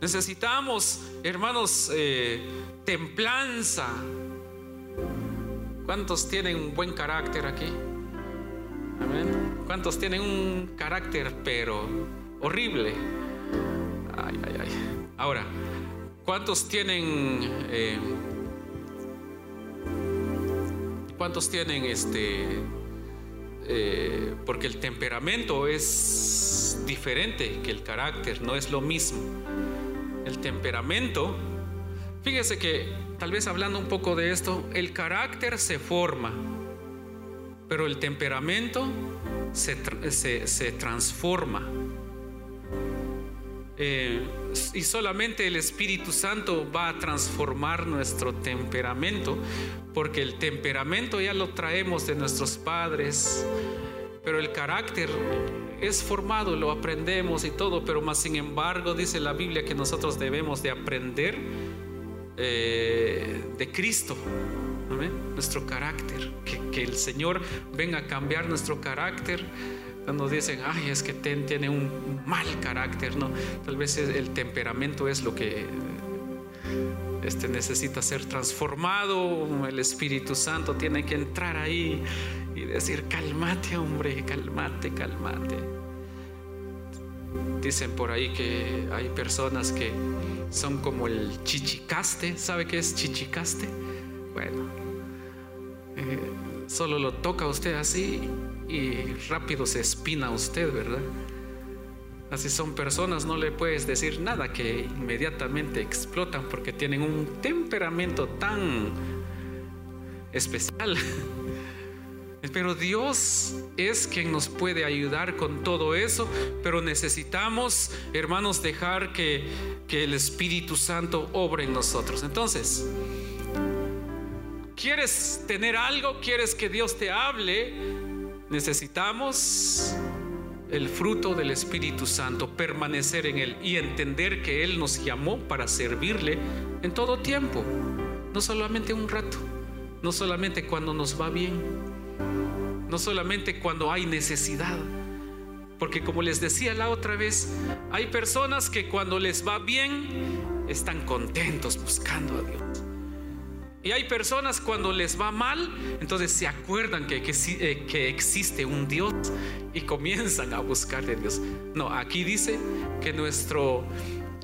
Necesitamos, 0.00 1.00
hermanos, 1.22 1.90
eh, 1.94 2.40
templanza. 2.86 3.86
¿Cuántos 5.84 6.26
tienen 6.26 6.56
un 6.56 6.74
buen 6.74 6.94
carácter 6.94 7.44
aquí? 7.44 7.66
Amén. 9.00 9.62
¿Cuántos 9.66 9.98
tienen 9.98 10.22
un 10.22 10.72
carácter 10.76 11.34
pero 11.44 11.86
horrible? 12.40 12.94
Ay, 14.16 14.40
ay, 14.46 14.56
ay. 14.60 14.68
Ahora, 15.18 15.44
¿cuántos 16.24 16.66
tienen... 16.66 17.40
Eh, 17.68 17.98
¿Cuántos 21.18 21.50
tienen 21.50 21.84
este... 21.84 22.46
Eh, 23.66 24.34
porque 24.46 24.66
el 24.66 24.80
temperamento 24.80 25.68
es 25.68 26.82
diferente 26.86 27.60
que 27.62 27.70
el 27.70 27.82
carácter, 27.82 28.40
no 28.40 28.56
es 28.56 28.70
lo 28.70 28.80
mismo. 28.80 29.20
El 30.30 30.38
temperamento, 30.38 31.36
fíjese 32.22 32.56
que 32.56 32.88
tal 33.18 33.32
vez 33.32 33.48
hablando 33.48 33.80
un 33.80 33.86
poco 33.86 34.14
de 34.14 34.30
esto, 34.30 34.64
el 34.72 34.92
carácter 34.92 35.58
se 35.58 35.80
forma, 35.80 36.32
pero 37.68 37.84
el 37.84 37.98
temperamento 37.98 38.86
se, 39.52 39.76
se, 40.46 40.72
transforma. 40.72 41.68
Eh, 43.76 44.20
y 44.72 44.82
solamente 44.82 45.48
el 45.48 45.56
Espíritu 45.56 46.12
Santo 46.12 46.70
va 46.70 46.90
a 46.90 46.98
transformar 47.00 47.88
nuestro 47.88 48.32
temperamento, 48.32 49.36
porque 49.92 50.22
el 50.22 50.38
temperamento 50.38 51.20
ya 51.20 51.34
lo 51.34 51.48
traemos 51.54 52.06
de 52.06 52.14
nuestros 52.14 52.56
padres, 52.56 53.44
pero 54.24 54.38
el 54.38 54.52
carácter 54.52 55.08
es 55.80 56.02
formado, 56.02 56.56
lo 56.56 56.70
aprendemos 56.70 57.44
y 57.44 57.50
todo, 57.50 57.84
pero 57.84 58.02
más 58.02 58.18
sin 58.18 58.36
embargo 58.36 58.94
dice 58.94 59.20
la 59.20 59.32
Biblia 59.32 59.64
que 59.64 59.74
nosotros 59.74 60.18
debemos 60.18 60.62
de 60.62 60.70
aprender 60.70 61.38
eh, 62.36 63.44
de 63.56 63.72
Cristo, 63.72 64.16
nuestro 65.34 65.66
carácter, 65.66 66.32
que, 66.44 66.60
que 66.70 66.82
el 66.82 66.96
Señor 66.96 67.40
venga 67.72 67.98
a 67.98 68.06
cambiar 68.06 68.48
nuestro 68.48 68.80
carácter 68.80 69.44
cuando 70.04 70.28
dicen, 70.28 70.60
ay, 70.64 70.90
es 70.90 71.02
que 71.02 71.12
tiene 71.12 71.68
un 71.68 72.20
mal 72.26 72.46
carácter, 72.60 73.16
no, 73.16 73.30
tal 73.64 73.76
vez 73.76 73.96
el 73.96 74.30
temperamento 74.30 75.08
es 75.08 75.22
lo 75.22 75.34
que 75.34 75.66
este 77.22 77.48
necesita 77.48 78.00
ser 78.02 78.24
transformado, 78.24 79.66
el 79.68 79.78
Espíritu 79.78 80.34
Santo 80.34 80.74
tiene 80.74 81.04
que 81.04 81.14
entrar 81.14 81.56
ahí 81.56 82.02
y 82.54 82.64
decir, 82.64 83.04
cálmate 83.08 83.76
hombre, 83.76 84.24
cálmate, 84.24 84.92
cálmate. 84.92 85.56
Dicen 87.62 87.92
por 87.92 88.10
ahí 88.10 88.32
que 88.32 88.88
hay 88.92 89.08
personas 89.10 89.72
que 89.72 89.92
son 90.50 90.78
como 90.78 91.06
el 91.06 91.42
chichicaste, 91.44 92.36
¿sabe 92.36 92.66
qué 92.66 92.78
es 92.78 92.94
chichicaste? 92.94 93.68
Bueno, 94.32 94.68
eh, 95.96 96.18
solo 96.66 96.98
lo 96.98 97.14
toca 97.14 97.46
usted 97.46 97.74
así 97.74 98.20
y 98.68 99.14
rápido 99.28 99.66
se 99.66 99.80
espina 99.80 100.30
usted, 100.30 100.72
¿verdad? 100.72 101.00
Así 102.30 102.48
son 102.48 102.74
personas, 102.74 103.26
no 103.26 103.36
le 103.36 103.50
puedes 103.50 103.86
decir 103.86 104.20
nada 104.20 104.52
que 104.52 104.82
inmediatamente 104.84 105.80
explotan 105.80 106.48
porque 106.48 106.72
tienen 106.72 107.02
un 107.02 107.26
temperamento 107.42 108.28
tan 108.28 108.92
especial. 110.32 110.96
Pero 112.52 112.74
Dios 112.74 113.54
es 113.76 114.06
quien 114.06 114.32
nos 114.32 114.48
puede 114.48 114.84
ayudar 114.84 115.36
con 115.36 115.62
todo 115.62 115.94
eso, 115.94 116.28
pero 116.62 116.80
necesitamos, 116.80 117.90
hermanos, 118.14 118.62
dejar 118.62 119.12
que, 119.12 119.46
que 119.86 120.04
el 120.04 120.14
Espíritu 120.14 120.76
Santo 120.76 121.28
obre 121.32 121.64
en 121.64 121.74
nosotros. 121.74 122.22
Entonces, 122.22 122.88
¿quieres 124.74 125.44
tener 125.46 125.76
algo? 125.76 126.20
¿Quieres 126.20 126.54
que 126.54 126.70
Dios 126.70 126.96
te 126.96 127.10
hable? 127.10 127.74
Necesitamos 128.48 129.94
el 130.70 130.88
fruto 130.88 131.34
del 131.34 131.50
Espíritu 131.50 132.06
Santo, 132.06 132.48
permanecer 132.48 133.26
en 133.26 133.38
Él 133.38 133.56
y 133.62 133.76
entender 133.76 134.42
que 134.42 134.64
Él 134.64 134.78
nos 134.78 135.04
llamó 135.04 135.38
para 135.38 135.68
servirle 135.68 136.38
en 136.82 136.92
todo 136.94 137.18
tiempo, 137.18 137.64
no 138.32 138.40
solamente 138.40 138.92
un 138.94 139.08
rato, 139.08 139.36
no 140.02 140.12
solamente 140.12 140.66
cuando 140.66 140.94
nos 140.94 141.20
va 141.20 141.28
bien, 141.28 141.89
no 142.90 142.98
solamente 142.98 143.60
cuando 143.60 143.90
hay 143.90 144.04
necesidad. 144.04 144.76
Porque 145.78 146.02
como 146.02 146.20
les 146.20 146.40
decía 146.40 146.74
la 146.74 146.90
otra 146.90 147.16
vez, 147.16 147.48
hay 147.90 148.08
personas 148.08 148.68
que 148.68 148.88
cuando 148.88 149.18
les 149.18 149.46
va 149.46 149.58
bien 149.58 150.08
están 150.68 151.06
contentos 151.06 151.80
buscando 151.80 152.36
a 152.36 152.42
Dios. 152.42 152.84
Y 153.82 153.92
hay 153.92 154.04
personas 154.04 154.60
cuando 154.60 154.92
les 154.92 155.18
va 155.18 155.32
mal, 155.32 155.70
entonces 156.02 156.30
se 156.30 156.46
acuerdan 156.46 157.06
que, 157.06 157.22
que, 157.22 157.32
eh, 157.32 158.08
existe 158.10 158.66
un 158.66 158.86
Dios 158.86 159.14
y 159.72 159.80
comienzan 159.82 160.52
a 160.52 160.60
buscar 160.60 161.06
de 161.06 161.16
Dios. 161.16 161.40
No, 161.74 161.88
aquí 161.88 162.22
dice 162.22 162.58
que 163.00 163.14
nuestro, 163.14 163.86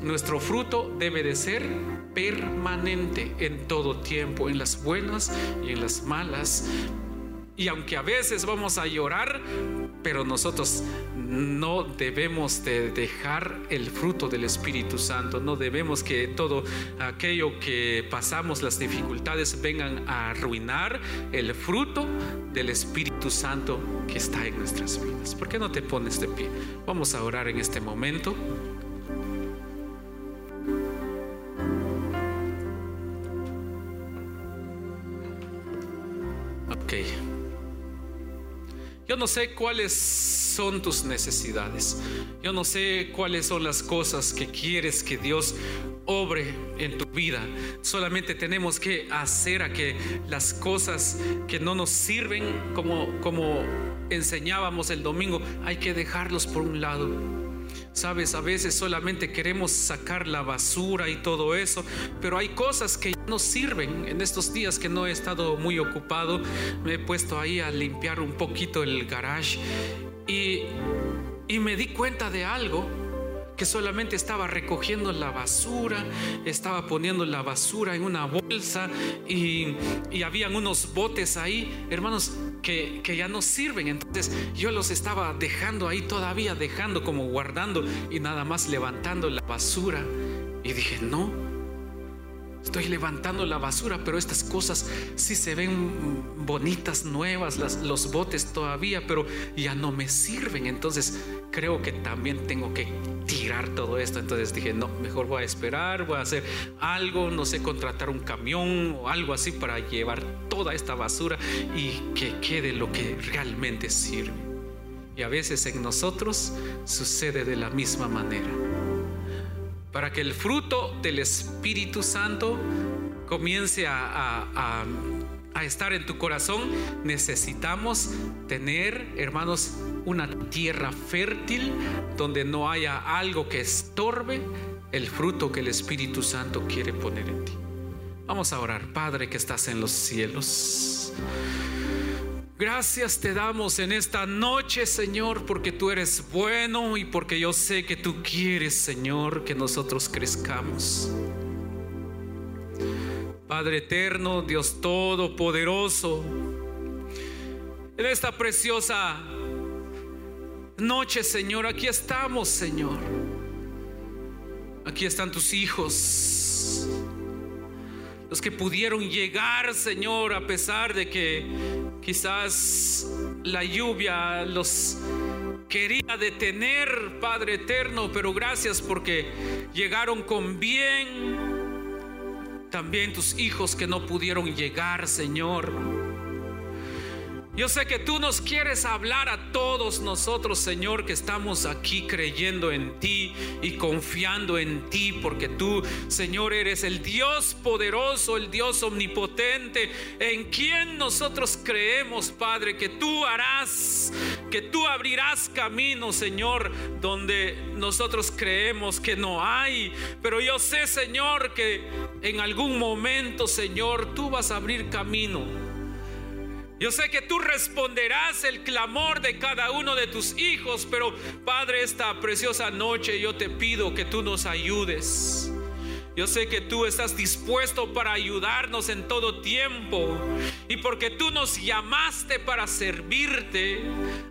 nuestro 0.03 0.41
fruto 0.41 0.91
debe 0.99 1.23
de 1.23 1.37
ser 1.37 1.69
permanente 2.15 3.35
en 3.41 3.69
todo 3.69 4.01
tiempo, 4.01 4.49
en 4.49 4.57
las 4.57 4.83
buenas 4.83 5.31
y 5.63 5.73
en 5.73 5.83
las 5.83 6.03
malas. 6.05 6.71
Y 7.57 7.69
aunque 7.69 7.97
a 7.97 8.03
veces 8.03 8.45
vamos 8.45 8.77
a 8.77 8.87
llorar, 8.87 9.41
pero 10.03 10.25
nosotros 10.25 10.83
no 11.17 11.85
debemos 11.85 12.63
de 12.65 12.91
dejar 12.91 13.61
el 13.71 13.91
fruto 13.91 14.29
del 14.29 14.45
Espíritu 14.45 14.99
Santo, 14.99 15.41
no 15.41 15.57
debemos 15.57 16.03
que 16.03 16.29
todo 16.29 16.65
aquello 16.99 17.59
que 17.59 18.07
pasamos, 18.11 18.63
las 18.63 18.79
dificultades, 18.79 19.61
vengan 19.63 20.07
a 20.07 20.31
arruinar 20.31 21.01
el 21.33 21.55
fruto 21.55 22.07
del 22.53 22.69
Espíritu 22.69 23.31
Santo 23.31 23.81
que 24.07 24.19
está 24.19 24.47
en 24.47 24.59
nuestras 24.59 25.03
vidas. 25.03 25.35
¿Por 25.35 25.49
qué 25.49 25.59
no 25.59 25.73
te 25.73 25.81
pones 25.81 26.21
de 26.21 26.29
pie? 26.29 26.51
Vamos 26.87 27.15
a 27.15 27.23
orar 27.23 27.49
en 27.49 27.59
este 27.59 27.81
momento. 27.81 28.37
No 39.27 39.33
sé 39.33 39.55
cuáles 39.55 39.93
son 39.93 40.81
tus 40.81 41.03
necesidades. 41.03 42.01
Yo 42.45 42.53
no 42.53 42.63
sé 42.63 43.11
cuáles 43.13 43.47
son 43.47 43.65
las 43.65 43.83
cosas 43.83 44.33
que 44.33 44.47
quieres 44.47 45.03
que 45.03 45.19
Dios 45.19 45.57
obre 46.05 46.55
en 46.79 46.97
tu 46.97 47.07
vida. 47.07 47.41
Solamente 47.83 48.37
tenemos 48.37 48.79
que 48.79 49.09
hacer 49.11 49.65
a 49.65 49.73
que 49.73 49.97
las 50.29 50.55
cosas 50.55 51.19
que 51.49 51.59
no 51.59 51.75
nos 51.75 51.91
sirven, 51.91 52.73
como, 52.73 53.21
como 53.21 53.65
enseñábamos 54.11 54.91
el 54.91 55.03
domingo, 55.03 55.43
hay 55.65 55.79
que 55.79 55.93
dejarlos 55.93 56.47
por 56.47 56.63
un 56.63 56.81
lado 56.81 57.46
Sabes, 57.97 58.35
a 58.35 58.43
veces 58.43 58.75
solamente 58.75 59.33
queremos 59.33 59.73
sacar 59.73 60.29
la 60.29 60.43
basura 60.43 61.09
y 61.09 61.17
todo 61.23 61.55
eso, 61.57 61.83
pero 62.21 62.37
hay 62.37 62.51
cosas 62.51 62.99
que 62.99 63.15
no 63.27 63.39
sirven. 63.39 64.07
En 64.07 64.21
estos 64.21 64.53
días 64.53 64.79
que 64.79 64.91
no 64.91 65.07
he 65.07 65.11
estado 65.11 65.57
muy 65.57 65.79
ocupado, 65.79 66.43
me 66.85 66.95
he 66.95 66.99
puesto 66.99 67.41
ahí 67.41 67.59
a 67.59 67.71
limpiar 67.71 68.21
un 68.21 68.33
poquito 68.33 68.83
el 68.83 69.07
garage 69.07 69.59
y, 70.27 70.65
y 71.49 71.59
me 71.59 71.75
di 71.75 71.87
cuenta 71.87 72.29
de 72.29 72.45
algo 72.45 72.87
que 73.57 73.65
solamente 73.65 74.17
estaba 74.17 74.47
recogiendo 74.47 75.13
la 75.13 75.31
basura, 75.31 76.05
estaba 76.45 76.87
poniendo 76.87 77.25
la 77.25 77.43
basura 77.43 77.97
en 77.97 78.03
una 78.03 78.27
bolsa 78.27 78.91
y, 79.27 79.75
y 80.11 80.23
habían 80.23 80.55
unos 80.55 80.93
botes 80.95 81.37
ahí, 81.37 81.87
hermanos, 81.91 82.37
que, 82.63 83.01
que, 83.03 83.17
ya 83.17 83.29
no 83.29 83.43
sirven. 83.43 83.89
Entonces 83.89 84.31
yo 84.55 84.71
los 84.71 84.91
estaba 84.91 85.35
dejando 85.35 85.89
ahí 85.89 86.03
todavía, 86.03 86.55
dejando 86.55 87.03
como 87.05 87.27
guardando 87.27 87.85
y 88.11 88.21
nada 88.21 88.45
más 88.45 88.69
levantando 88.69 89.31
la 89.31 89.43
basura. 89.43 90.05
Y 90.63 90.73
dije, 90.73 90.99
no, 91.01 91.46
estoy 92.67 92.89
levantando 92.89 93.47
la 93.47 93.59
basura, 93.59 94.01
pero 94.05 94.19
estas 94.19 94.43
cosas 94.43 94.91
sí 95.15 95.37
se 95.37 95.55
ven 95.55 96.45
bonitas, 96.45 97.05
nuevas, 97.05 97.59
las, 97.59 97.77
los 97.77 98.11
botes 98.11 98.53
todavía, 98.53 99.07
pero 99.07 99.25
ya 99.57 99.77
no 99.77 99.93
me 99.93 100.09
sirven. 100.09 100.67
Entonces 100.67 101.17
creo 101.53 101.81
que 101.81 101.93
también 101.93 102.47
tengo 102.49 102.75
que 102.75 102.89
tirar 103.25 103.69
todo 103.71 103.99
esto. 103.99 104.19
Entonces 104.19 104.53
dije, 104.53 104.75
no, 104.75 104.89
mejor 105.01 105.27
voy 105.27 105.43
a 105.43 105.47
esperar, 105.47 106.07
voy 106.07 106.19
a 106.19 106.23
hacer 106.23 106.43
algo, 106.81 107.31
no 107.31 107.45
sé, 107.45 107.63
contratar 107.63 108.11
un 108.11 108.19
camión 108.19 108.97
o 109.01 109.09
algo 109.09 109.33
así 109.33 109.53
para 109.53 109.79
llevar 109.79 110.23
toda 110.49 110.75
esta 110.75 110.97
basura 110.97 111.39
y 111.77 111.91
que 112.15 112.41
quede 112.41 112.73
lo 112.73 112.91
que 112.91 113.17
realmente 113.31 113.91
sirve. 113.91 114.35
Y 115.17 115.23
a 115.23 115.29
veces 115.29 115.65
en 115.67 115.83
nosotros 115.83 116.53
sucede 116.85 117.45
de 117.45 117.55
la 117.55 117.71
misma 117.71 118.09
manera. 118.09 118.76
Para 119.97 120.13
que 120.13 120.21
el 120.21 120.35
fruto 120.35 120.95
del 121.01 121.21
Espíritu 121.21 122.03
Santo 122.03 122.59
comience 123.27 123.87
a, 123.89 124.85
estar 125.63 125.95
en 125.95 126.05
tu 126.05 126.19
corazón, 126.19 126.71
necesitamos 127.03 128.11
tener, 128.47 129.15
hermanos, 129.17 129.79
una 130.05 130.29
tierra 130.51 130.93
fértil 130.93 131.73
donde 132.15 132.45
no 132.45 132.71
haya 132.71 132.99
algo 132.99 133.49
que 133.49 133.63
estorbe 133.63 134.43
el 134.93 135.07
fruto 135.07 135.51
que 135.51 135.61
el 135.61 135.69
Espíritu 135.69 136.23
Santo 136.23 136.67
quiere 136.67 136.93
poner 136.93 137.27
en 137.27 137.45
ti. 137.47 137.53
Vamos 138.27 138.53
a 138.53 138.61
orar, 138.61 138.93
Padre 138.93 139.31
que 139.31 139.39
estás 139.39 139.67
en 139.67 139.81
los 139.81 139.93
cielos. 139.93 141.15
Gracias 142.59 143.21
te 143.21 143.35
damos 143.35 143.79
en 143.81 143.93
esta 143.93 144.25
noche, 144.25 144.87
Señor, 144.87 145.45
porque 145.45 145.73
tú 145.73 145.91
eres 145.91 146.25
bueno 146.33 146.97
y 146.97 147.05
porque 147.05 147.39
yo 147.39 147.53
sé 147.53 147.85
que 147.85 147.97
tú 147.97 148.23
quieres, 148.23 148.75
Señor, 148.75 149.45
que 149.45 149.55
nosotros 149.55 150.09
crezcamos. 150.09 151.11
Padre 153.47 153.79
eterno, 153.79 154.41
Dios 154.41 154.81
todopoderoso, 154.81 156.25
en 157.99 158.07
esta 158.07 158.33
preciosa 158.33 159.19
noche, 160.79 161.23
Señor. 161.25 161.67
Aquí 161.67 161.87
estamos, 161.87 162.49
Señor. 162.49 162.99
Aquí 164.87 165.05
están 165.05 165.31
tus 165.31 165.53
hijos. 165.53 166.87
Los 168.29 168.41
que 168.41 168.51
pudieron 168.51 169.09
llegar, 169.09 169.73
Señor, 169.75 170.35
a 170.35 170.47
pesar 170.47 170.95
de 170.95 171.09
que 171.09 171.47
quizás 172.03 173.07
la 173.45 173.63
lluvia 173.63 174.45
los 174.45 174.99
quería 175.69 176.17
detener, 176.17 177.21
Padre 177.21 177.55
eterno, 177.55 178.11
pero 178.13 178.33
gracias 178.33 178.83
porque 178.83 179.27
llegaron 179.73 180.23
con 180.23 180.59
bien. 180.59 181.47
También 182.71 183.13
tus 183.13 183.39
hijos 183.39 183.77
que 183.77 183.87
no 183.87 184.07
pudieron 184.07 184.55
llegar, 184.55 185.07
Señor. 185.07 186.06
Yo 187.57 187.71
sé 187.71 187.87
que 187.87 187.99
tú 187.99 188.21
nos 188.21 188.43
quieres 188.43 188.85
hablar 188.85 189.31
a 189.31 189.51
todos 189.51 190.01
nosotros, 190.01 190.59
Señor, 190.59 191.07
que 191.07 191.15
estamos 191.15 191.65
aquí 191.65 192.07
creyendo 192.07 192.71
en 192.71 193.01
ti 193.01 193.33
y 193.63 193.79
confiando 193.79 194.59
en 194.59 194.91
ti, 194.91 195.15
porque 195.23 195.49
tú, 195.49 195.83
Señor, 196.09 196.53
eres 196.53 196.85
el 196.85 197.03
Dios 197.03 197.57
poderoso, 197.65 198.37
el 198.37 198.51
Dios 198.51 198.83
omnipotente, 198.83 199.91
en 200.19 200.51
quien 200.51 200.99
nosotros 200.99 201.59
creemos, 201.65 202.31
Padre, 202.31 202.77
que 202.77 202.91
tú 202.91 203.25
harás, 203.25 204.13
que 204.51 204.61
tú 204.61 204.87
abrirás 204.87 205.49
camino, 205.49 206.13
Señor, 206.13 206.71
donde 207.01 207.57
nosotros 207.75 208.31
creemos 208.37 209.01
que 209.01 209.17
no 209.17 209.43
hay. 209.43 209.95
Pero 210.21 210.43
yo 210.43 210.59
sé, 210.59 210.87
Señor, 210.87 211.55
que 211.55 211.89
en 212.21 212.39
algún 212.39 212.79
momento, 212.79 213.47
Señor, 213.47 214.15
tú 214.15 214.29
vas 214.29 214.51
a 214.51 214.57
abrir 214.57 214.91
camino 214.91 215.66
yo 216.79 216.91
sé 216.91 217.09
que 217.11 217.23
tú 217.23 217.39
responderás 217.39 218.45
el 218.45 218.63
clamor 218.63 219.21
de 219.21 219.39
cada 219.39 219.71
uno 219.71 219.95
de 219.95 220.07
tus 220.07 220.39
hijos, 220.39 220.87
pero 220.91 221.15
Padre, 221.45 221.83
esta 221.83 222.21
preciosa 222.21 222.71
noche 222.71 223.19
yo 223.19 223.35
te 223.35 223.49
pido 223.49 223.95
que 223.95 224.05
tú 224.05 224.23
nos 224.23 224.45
ayudes. 224.45 225.51
Yo 226.17 226.27
sé 226.27 226.49
que 226.49 226.63
tú 226.63 226.87
estás 226.87 227.15
dispuesto 227.15 227.93
para 227.93 228.15
ayudarnos 228.15 228.89
en 228.89 229.07
todo 229.07 229.43
tiempo. 229.43 230.17
Y 230.67 230.79
porque 230.79 231.11
tú 231.11 231.31
nos 231.31 231.61
llamaste 231.61 232.39
para 232.39 232.67
servirte, 232.67 233.83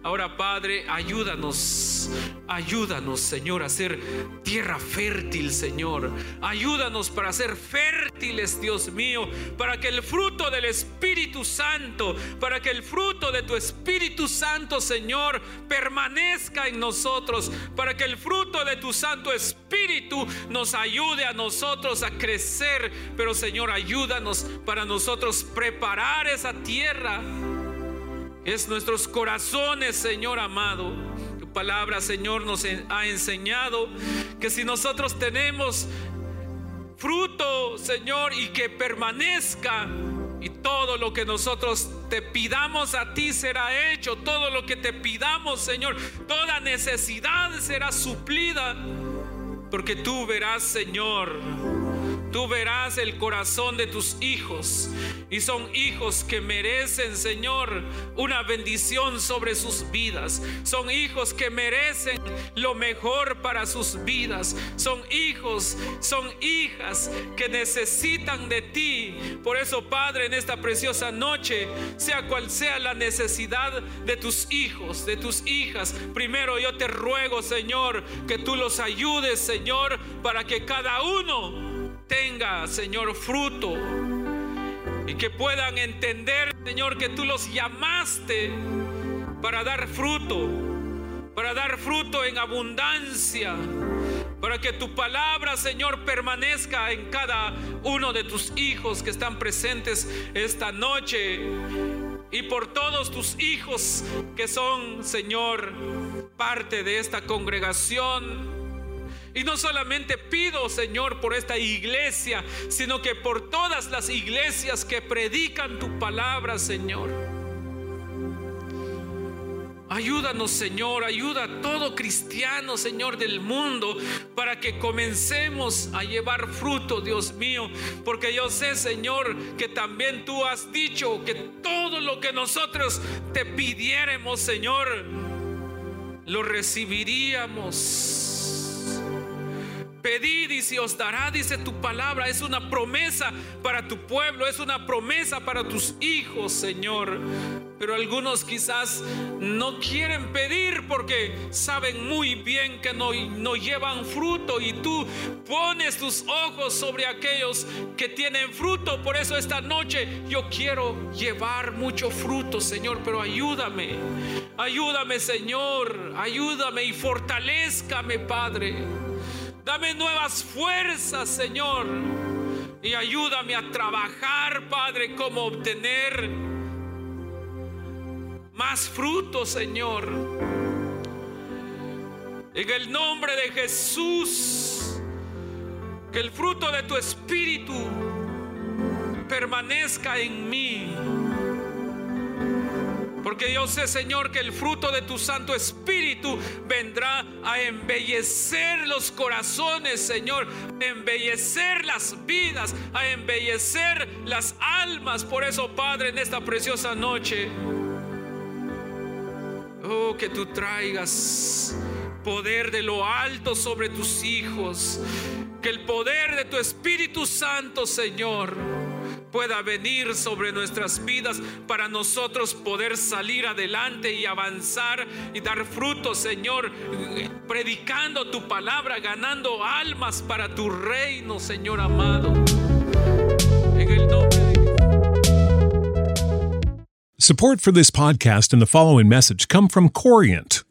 ahora 0.02 0.36
Padre, 0.36 0.90
ayúdanos. 0.90 2.10
Ayúdanos, 2.48 3.20
Señor, 3.20 3.62
a 3.64 3.70
ser 3.70 4.00
tierra 4.44 4.80
fértil, 4.80 5.52
Señor. 5.52 6.12
Ayúdanos 6.42 7.12
para 7.12 7.32
ser 7.34 7.56
fértiles, 7.56 8.60
Dios 8.60 8.92
mío, 8.92 9.28
para 9.58 9.80
que 9.80 9.88
el 9.88 10.02
fruto 10.02 10.50
del 10.50 10.66
Espíritu 10.66 11.44
Santo, 11.44 12.16
para 12.40 12.62
que 12.62 12.72
el 12.72 12.82
fruto 12.84 13.32
de 13.32 13.44
tu 13.44 13.56
Espíritu 13.56 14.28
Santo, 14.28 14.82
Señor, 14.82 15.42
permanezca 15.68 16.68
en 16.68 16.80
nosotros, 16.80 17.52
para 17.76 17.96
que 17.96 18.06
el 18.06 18.18
fruto 18.18 18.64
de 18.64 18.76
tu 18.76 18.94
Santo 18.94 19.32
Espíritu 19.32 20.28
nos 20.50 20.74
ayude 20.74 21.26
a 21.26 21.34
nosotros 21.34 21.75
a 21.76 22.10
crecer, 22.18 22.92
pero 23.18 23.34
Señor, 23.34 23.70
ayúdanos 23.70 24.46
para 24.66 24.86
nosotros 24.86 25.44
preparar 25.44 26.28
esa 26.28 26.54
tierra. 26.54 27.22
Es 28.46 28.68
nuestros 28.68 29.08
corazones, 29.08 29.96
Señor 29.96 30.40
amado. 30.40 30.94
Tu 31.38 31.52
palabra, 31.52 32.00
Señor, 32.02 32.46
nos 32.46 32.66
ha 32.90 33.06
enseñado 33.06 33.90
que 34.40 34.50
si 34.50 34.64
nosotros 34.64 35.20
tenemos 35.20 35.88
fruto, 36.98 37.78
Señor, 37.78 38.34
y 38.34 38.48
que 38.48 38.70
permanezca, 38.70 39.88
y 40.42 40.50
todo 40.50 40.98
lo 40.98 41.12
que 41.12 41.26
nosotros 41.26 41.90
te 42.10 42.22
pidamos 42.22 42.94
a 42.96 43.14
ti 43.14 43.34
será 43.34 43.92
hecho. 43.92 44.16
Todo 44.18 44.50
lo 44.52 44.66
que 44.66 44.76
te 44.76 44.94
pidamos, 44.94 45.60
Señor, 45.60 45.98
toda 46.28 46.60
necesidad 46.60 47.52
será 47.60 47.92
suplida. 47.92 48.76
Porque 49.76 49.98
tú 49.98 50.26
verás, 50.26 50.64
Señor, 50.64 51.38
Tú 52.36 52.50
verás 52.50 52.98
el 52.98 53.18
corazón 53.18 53.78
de 53.78 53.88
tus 53.88 54.18
hijos 54.20 54.90
y 55.30 55.40
son 55.40 55.74
hijos 55.74 56.26
que 56.26 56.42
merecen, 56.42 57.16
Señor, 57.16 57.82
una 58.18 58.44
bendición 58.44 59.22
sobre 59.22 59.56
sus 59.56 59.90
vidas. 59.90 60.42
Son 60.64 60.92
hijos 60.92 61.34
que 61.34 61.50
merecen 61.50 62.20
lo 62.56 62.76
mejor 62.76 63.42
para 63.42 63.66
sus 63.66 64.04
vidas. 64.04 64.54
Son 64.76 65.02
hijos, 65.10 65.78
son 66.02 66.30
hijas 66.42 67.10
que 67.38 67.48
necesitan 67.48 68.50
de 68.50 68.62
ti. 68.64 69.16
Por 69.42 69.56
eso, 69.56 69.86
Padre, 69.86 70.26
en 70.26 70.34
esta 70.34 70.58
preciosa 70.58 71.14
noche, 71.14 71.70
sea 71.96 72.28
cual 72.28 72.52
sea 72.52 72.80
la 72.80 72.94
necesidad 72.94 73.82
de 73.82 74.18
tus 74.18 74.52
hijos, 74.52 75.06
de 75.06 75.16
tus 75.16 75.48
hijas, 75.48 75.96
primero 76.14 76.60
yo 76.60 76.76
te 76.76 76.90
ruego, 76.90 77.42
Señor, 77.42 78.04
que 78.28 78.38
tú 78.38 78.58
los 78.58 78.82
ayudes, 78.82 79.40
Señor, 79.40 79.98
para 80.22 80.44
que 80.44 80.66
cada 80.66 81.02
uno 81.02 81.75
tenga, 82.08 82.68
Señor, 82.68 83.16
fruto. 83.16 83.74
Y 85.08 85.16
que 85.16 85.30
puedan 85.30 85.78
entender, 85.78 86.56
Señor, 86.64 86.98
que 86.98 87.10
tú 87.10 87.26
los 87.26 87.52
llamaste 87.54 88.52
para 89.42 89.64
dar 89.64 89.88
fruto, 89.88 90.50
para 91.36 91.54
dar 91.54 91.78
fruto 91.78 92.26
en 92.26 92.38
abundancia, 92.38 93.56
para 94.42 94.60
que 94.60 94.74
tu 94.74 94.96
palabra, 94.96 95.58
Señor, 95.58 96.04
permanezca 96.06 96.92
en 96.92 97.12
cada 97.12 97.54
uno 97.84 98.14
de 98.14 98.24
tus 98.24 98.52
hijos 98.56 99.04
que 99.04 99.12
están 99.12 99.38
presentes 99.38 100.10
esta 100.34 100.72
noche. 100.72 101.40
Y 102.32 102.44
por 102.44 102.74
todos 102.74 103.12
tus 103.12 103.40
hijos 103.40 104.04
que 104.36 104.48
son, 104.48 105.04
Señor, 105.04 105.72
parte 106.36 106.84
de 106.84 106.98
esta 106.98 107.22
congregación 107.22 108.55
y 109.36 109.44
no 109.44 109.58
solamente 109.58 110.18
pido, 110.18 110.70
Señor, 110.70 111.20
por 111.20 111.34
esta 111.36 111.58
iglesia, 111.58 112.44
sino 112.70 113.02
que 113.02 113.16
por 113.16 113.50
todas 113.50 113.92
las 113.92 114.10
iglesias 114.10 114.86
que 114.86 115.02
predican 115.02 115.78
tu 115.78 116.00
palabra, 116.00 116.58
Señor. 116.58 117.10
Ayúdanos, 119.88 120.50
Señor, 120.50 121.04
ayuda 121.04 121.44
a 121.44 121.62
todo 121.62 121.96
cristiano, 121.96 122.76
Señor, 122.76 123.18
del 123.18 123.40
mundo, 123.40 123.98
para 124.36 124.60
que 124.60 124.80
comencemos 124.80 125.90
a 125.94 126.04
llevar 126.04 126.48
fruto, 126.48 127.02
Dios 127.02 127.34
mío. 127.34 127.70
Porque 128.04 128.34
yo 128.34 128.50
sé, 128.50 128.76
Señor, 128.76 129.36
que 129.58 129.68
también 129.68 130.26
tú 130.26 130.44
has 130.44 130.72
dicho 130.72 131.24
que 131.24 131.36
todo 131.36 132.00
lo 132.00 132.20
que 132.20 132.34
nosotros 132.34 133.00
te 133.32 133.46
pidiéramos, 133.46 134.40
Señor, 134.40 135.06
lo 136.26 136.42
recibiríamos. 136.42 138.25
Pedid 140.06 140.52
y 140.52 140.62
se 140.62 140.80
os 140.80 140.96
dará, 140.96 141.32
dice 141.32 141.58
tu 141.58 141.82
palabra. 141.82 142.30
Es 142.30 142.44
una 142.44 142.70
promesa 142.70 143.34
para 143.64 143.88
tu 143.88 143.98
pueblo, 143.98 144.46
es 144.46 144.60
una 144.60 144.86
promesa 144.86 145.40
para 145.40 145.68
tus 145.68 145.96
hijos, 146.00 146.54
Señor. 146.54 147.20
Pero 147.80 147.96
algunos 147.96 148.44
quizás 148.44 149.02
no 149.40 149.80
quieren 149.80 150.32
pedir 150.32 150.88
porque 150.88 151.36
saben 151.50 152.08
muy 152.08 152.36
bien 152.36 152.82
que 152.82 152.94
no, 152.94 153.16
no 153.16 153.56
llevan 153.56 154.06
fruto 154.06 154.62
y 154.62 154.74
tú 154.74 155.08
pones 155.48 155.98
tus 155.98 156.24
ojos 156.28 156.76
sobre 156.76 157.08
aquellos 157.08 157.66
que 157.98 158.08
tienen 158.08 158.54
fruto. 158.54 159.02
Por 159.02 159.18
eso 159.18 159.36
esta 159.36 159.60
noche 159.60 160.08
yo 160.30 160.48
quiero 160.52 161.12
llevar 161.14 161.72
mucho 161.72 162.12
fruto, 162.12 162.62
Señor, 162.62 163.00
pero 163.04 163.22
ayúdame. 163.22 163.96
Ayúdame, 164.56 165.20
Señor. 165.20 166.14
Ayúdame 166.16 166.84
y 166.84 166.94
fortalezcame, 166.94 168.20
Padre. 168.20 169.05
Dame 169.66 169.96
nuevas 169.96 170.44
fuerzas, 170.44 171.28
Señor. 171.28 171.88
Y 172.84 172.94
ayúdame 172.94 173.56
a 173.56 173.72
trabajar, 173.72 174.70
Padre, 174.70 175.16
como 175.16 175.46
obtener 175.46 176.30
más 178.54 178.88
frutos, 178.88 179.50
Señor. 179.50 180.08
En 182.54 182.70
el 182.70 182.92
nombre 182.92 183.36
de 183.36 183.52
Jesús, 183.54 185.02
que 186.12 186.20
el 186.20 186.30
fruto 186.30 186.72
de 186.72 186.84
tu 186.84 186.96
espíritu 186.96 187.74
permanezca 189.28 190.20
en 190.20 190.48
mí 190.48 190.96
porque 193.26 193.52
yo 193.52 193.66
sé, 193.66 193.88
Señor, 193.88 194.30
que 194.30 194.38
el 194.38 194.54
fruto 194.54 194.92
de 194.92 195.02
tu 195.02 195.18
Santo 195.18 195.56
Espíritu 195.56 196.38
vendrá 196.68 197.26
a 197.44 197.60
embellecer 197.60 198.88
los 198.88 199.12
corazones, 199.12 200.00
Señor, 200.00 200.48
a 200.80 200.86
embellecer 200.86 201.86
las 201.86 202.24
vidas, 202.28 202.76
a 202.94 203.08
embellecer 203.08 204.08
las 204.26 204.54
almas. 204.60 205.24
Por 205.24 205.44
eso, 205.44 205.76
Padre, 205.76 206.10
en 206.10 206.20
esta 206.20 206.40
preciosa 206.42 206.94
noche, 206.94 207.50
oh, 209.84 210.16
que 210.16 210.30
tú 210.30 210.46
traigas 210.46 211.76
poder 212.24 212.70
de 212.70 212.84
lo 212.84 213.08
alto 213.08 213.56
sobre 213.56 213.90
tus 213.90 214.24
hijos, 214.24 215.00
que 215.64 215.70
el 215.70 215.84
poder 215.86 216.36
de 216.36 216.46
tu 216.46 216.58
Espíritu 216.58 217.26
Santo, 217.26 217.88
Señor, 217.88 218.56
pueda 219.36 219.62
venir 219.62 220.16
sobre 220.16 220.54
nuestras 220.54 221.04
vidas 221.04 221.42
para 221.68 221.90
nosotros 221.90 222.54
poder 222.54 222.96
salir 222.96 223.46
adelante 223.46 224.14
y 224.14 224.26
avanzar 224.26 225.06
y 225.34 225.42
dar 225.42 225.66
fruto, 225.66 226.16
Señor, 226.16 226.72
predicando 227.46 228.32
tu 228.32 228.48
palabra, 228.48 228.98
ganando 229.00 229.62
almas 229.62 230.22
para 230.22 230.56
tu 230.56 230.70
reino, 230.70 231.38
Señor 231.38 231.82
amado. 231.82 232.32
Support 237.20 237.60
for 237.60 237.74
this 237.74 237.92
podcast 237.92 238.54
and 238.54 238.62
the 238.62 238.66
following 238.66 239.10
message 239.10 239.50
come 239.50 239.68
from 239.68 239.90
Corient. 239.90 240.65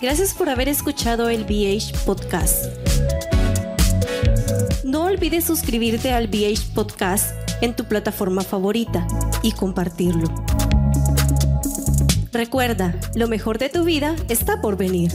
Gracias 0.00 0.32
por 0.32 0.48
haber 0.48 0.66
escuchado 0.68 1.28
el 1.28 1.44
BH 1.44 1.92
Podcast. 2.06 2.64
No 4.82 5.04
olvides 5.04 5.44
suscribirte 5.44 6.10
al 6.12 6.26
BH 6.26 6.72
Podcast 6.74 7.34
en 7.60 7.76
tu 7.76 7.84
plataforma 7.84 8.40
favorita 8.40 9.06
y 9.42 9.52
compartirlo. 9.52 10.32
Recuerda, 12.32 12.94
lo 13.14 13.28
mejor 13.28 13.58
de 13.58 13.68
tu 13.68 13.84
vida 13.84 14.16
está 14.30 14.62
por 14.62 14.78
venir. 14.78 15.12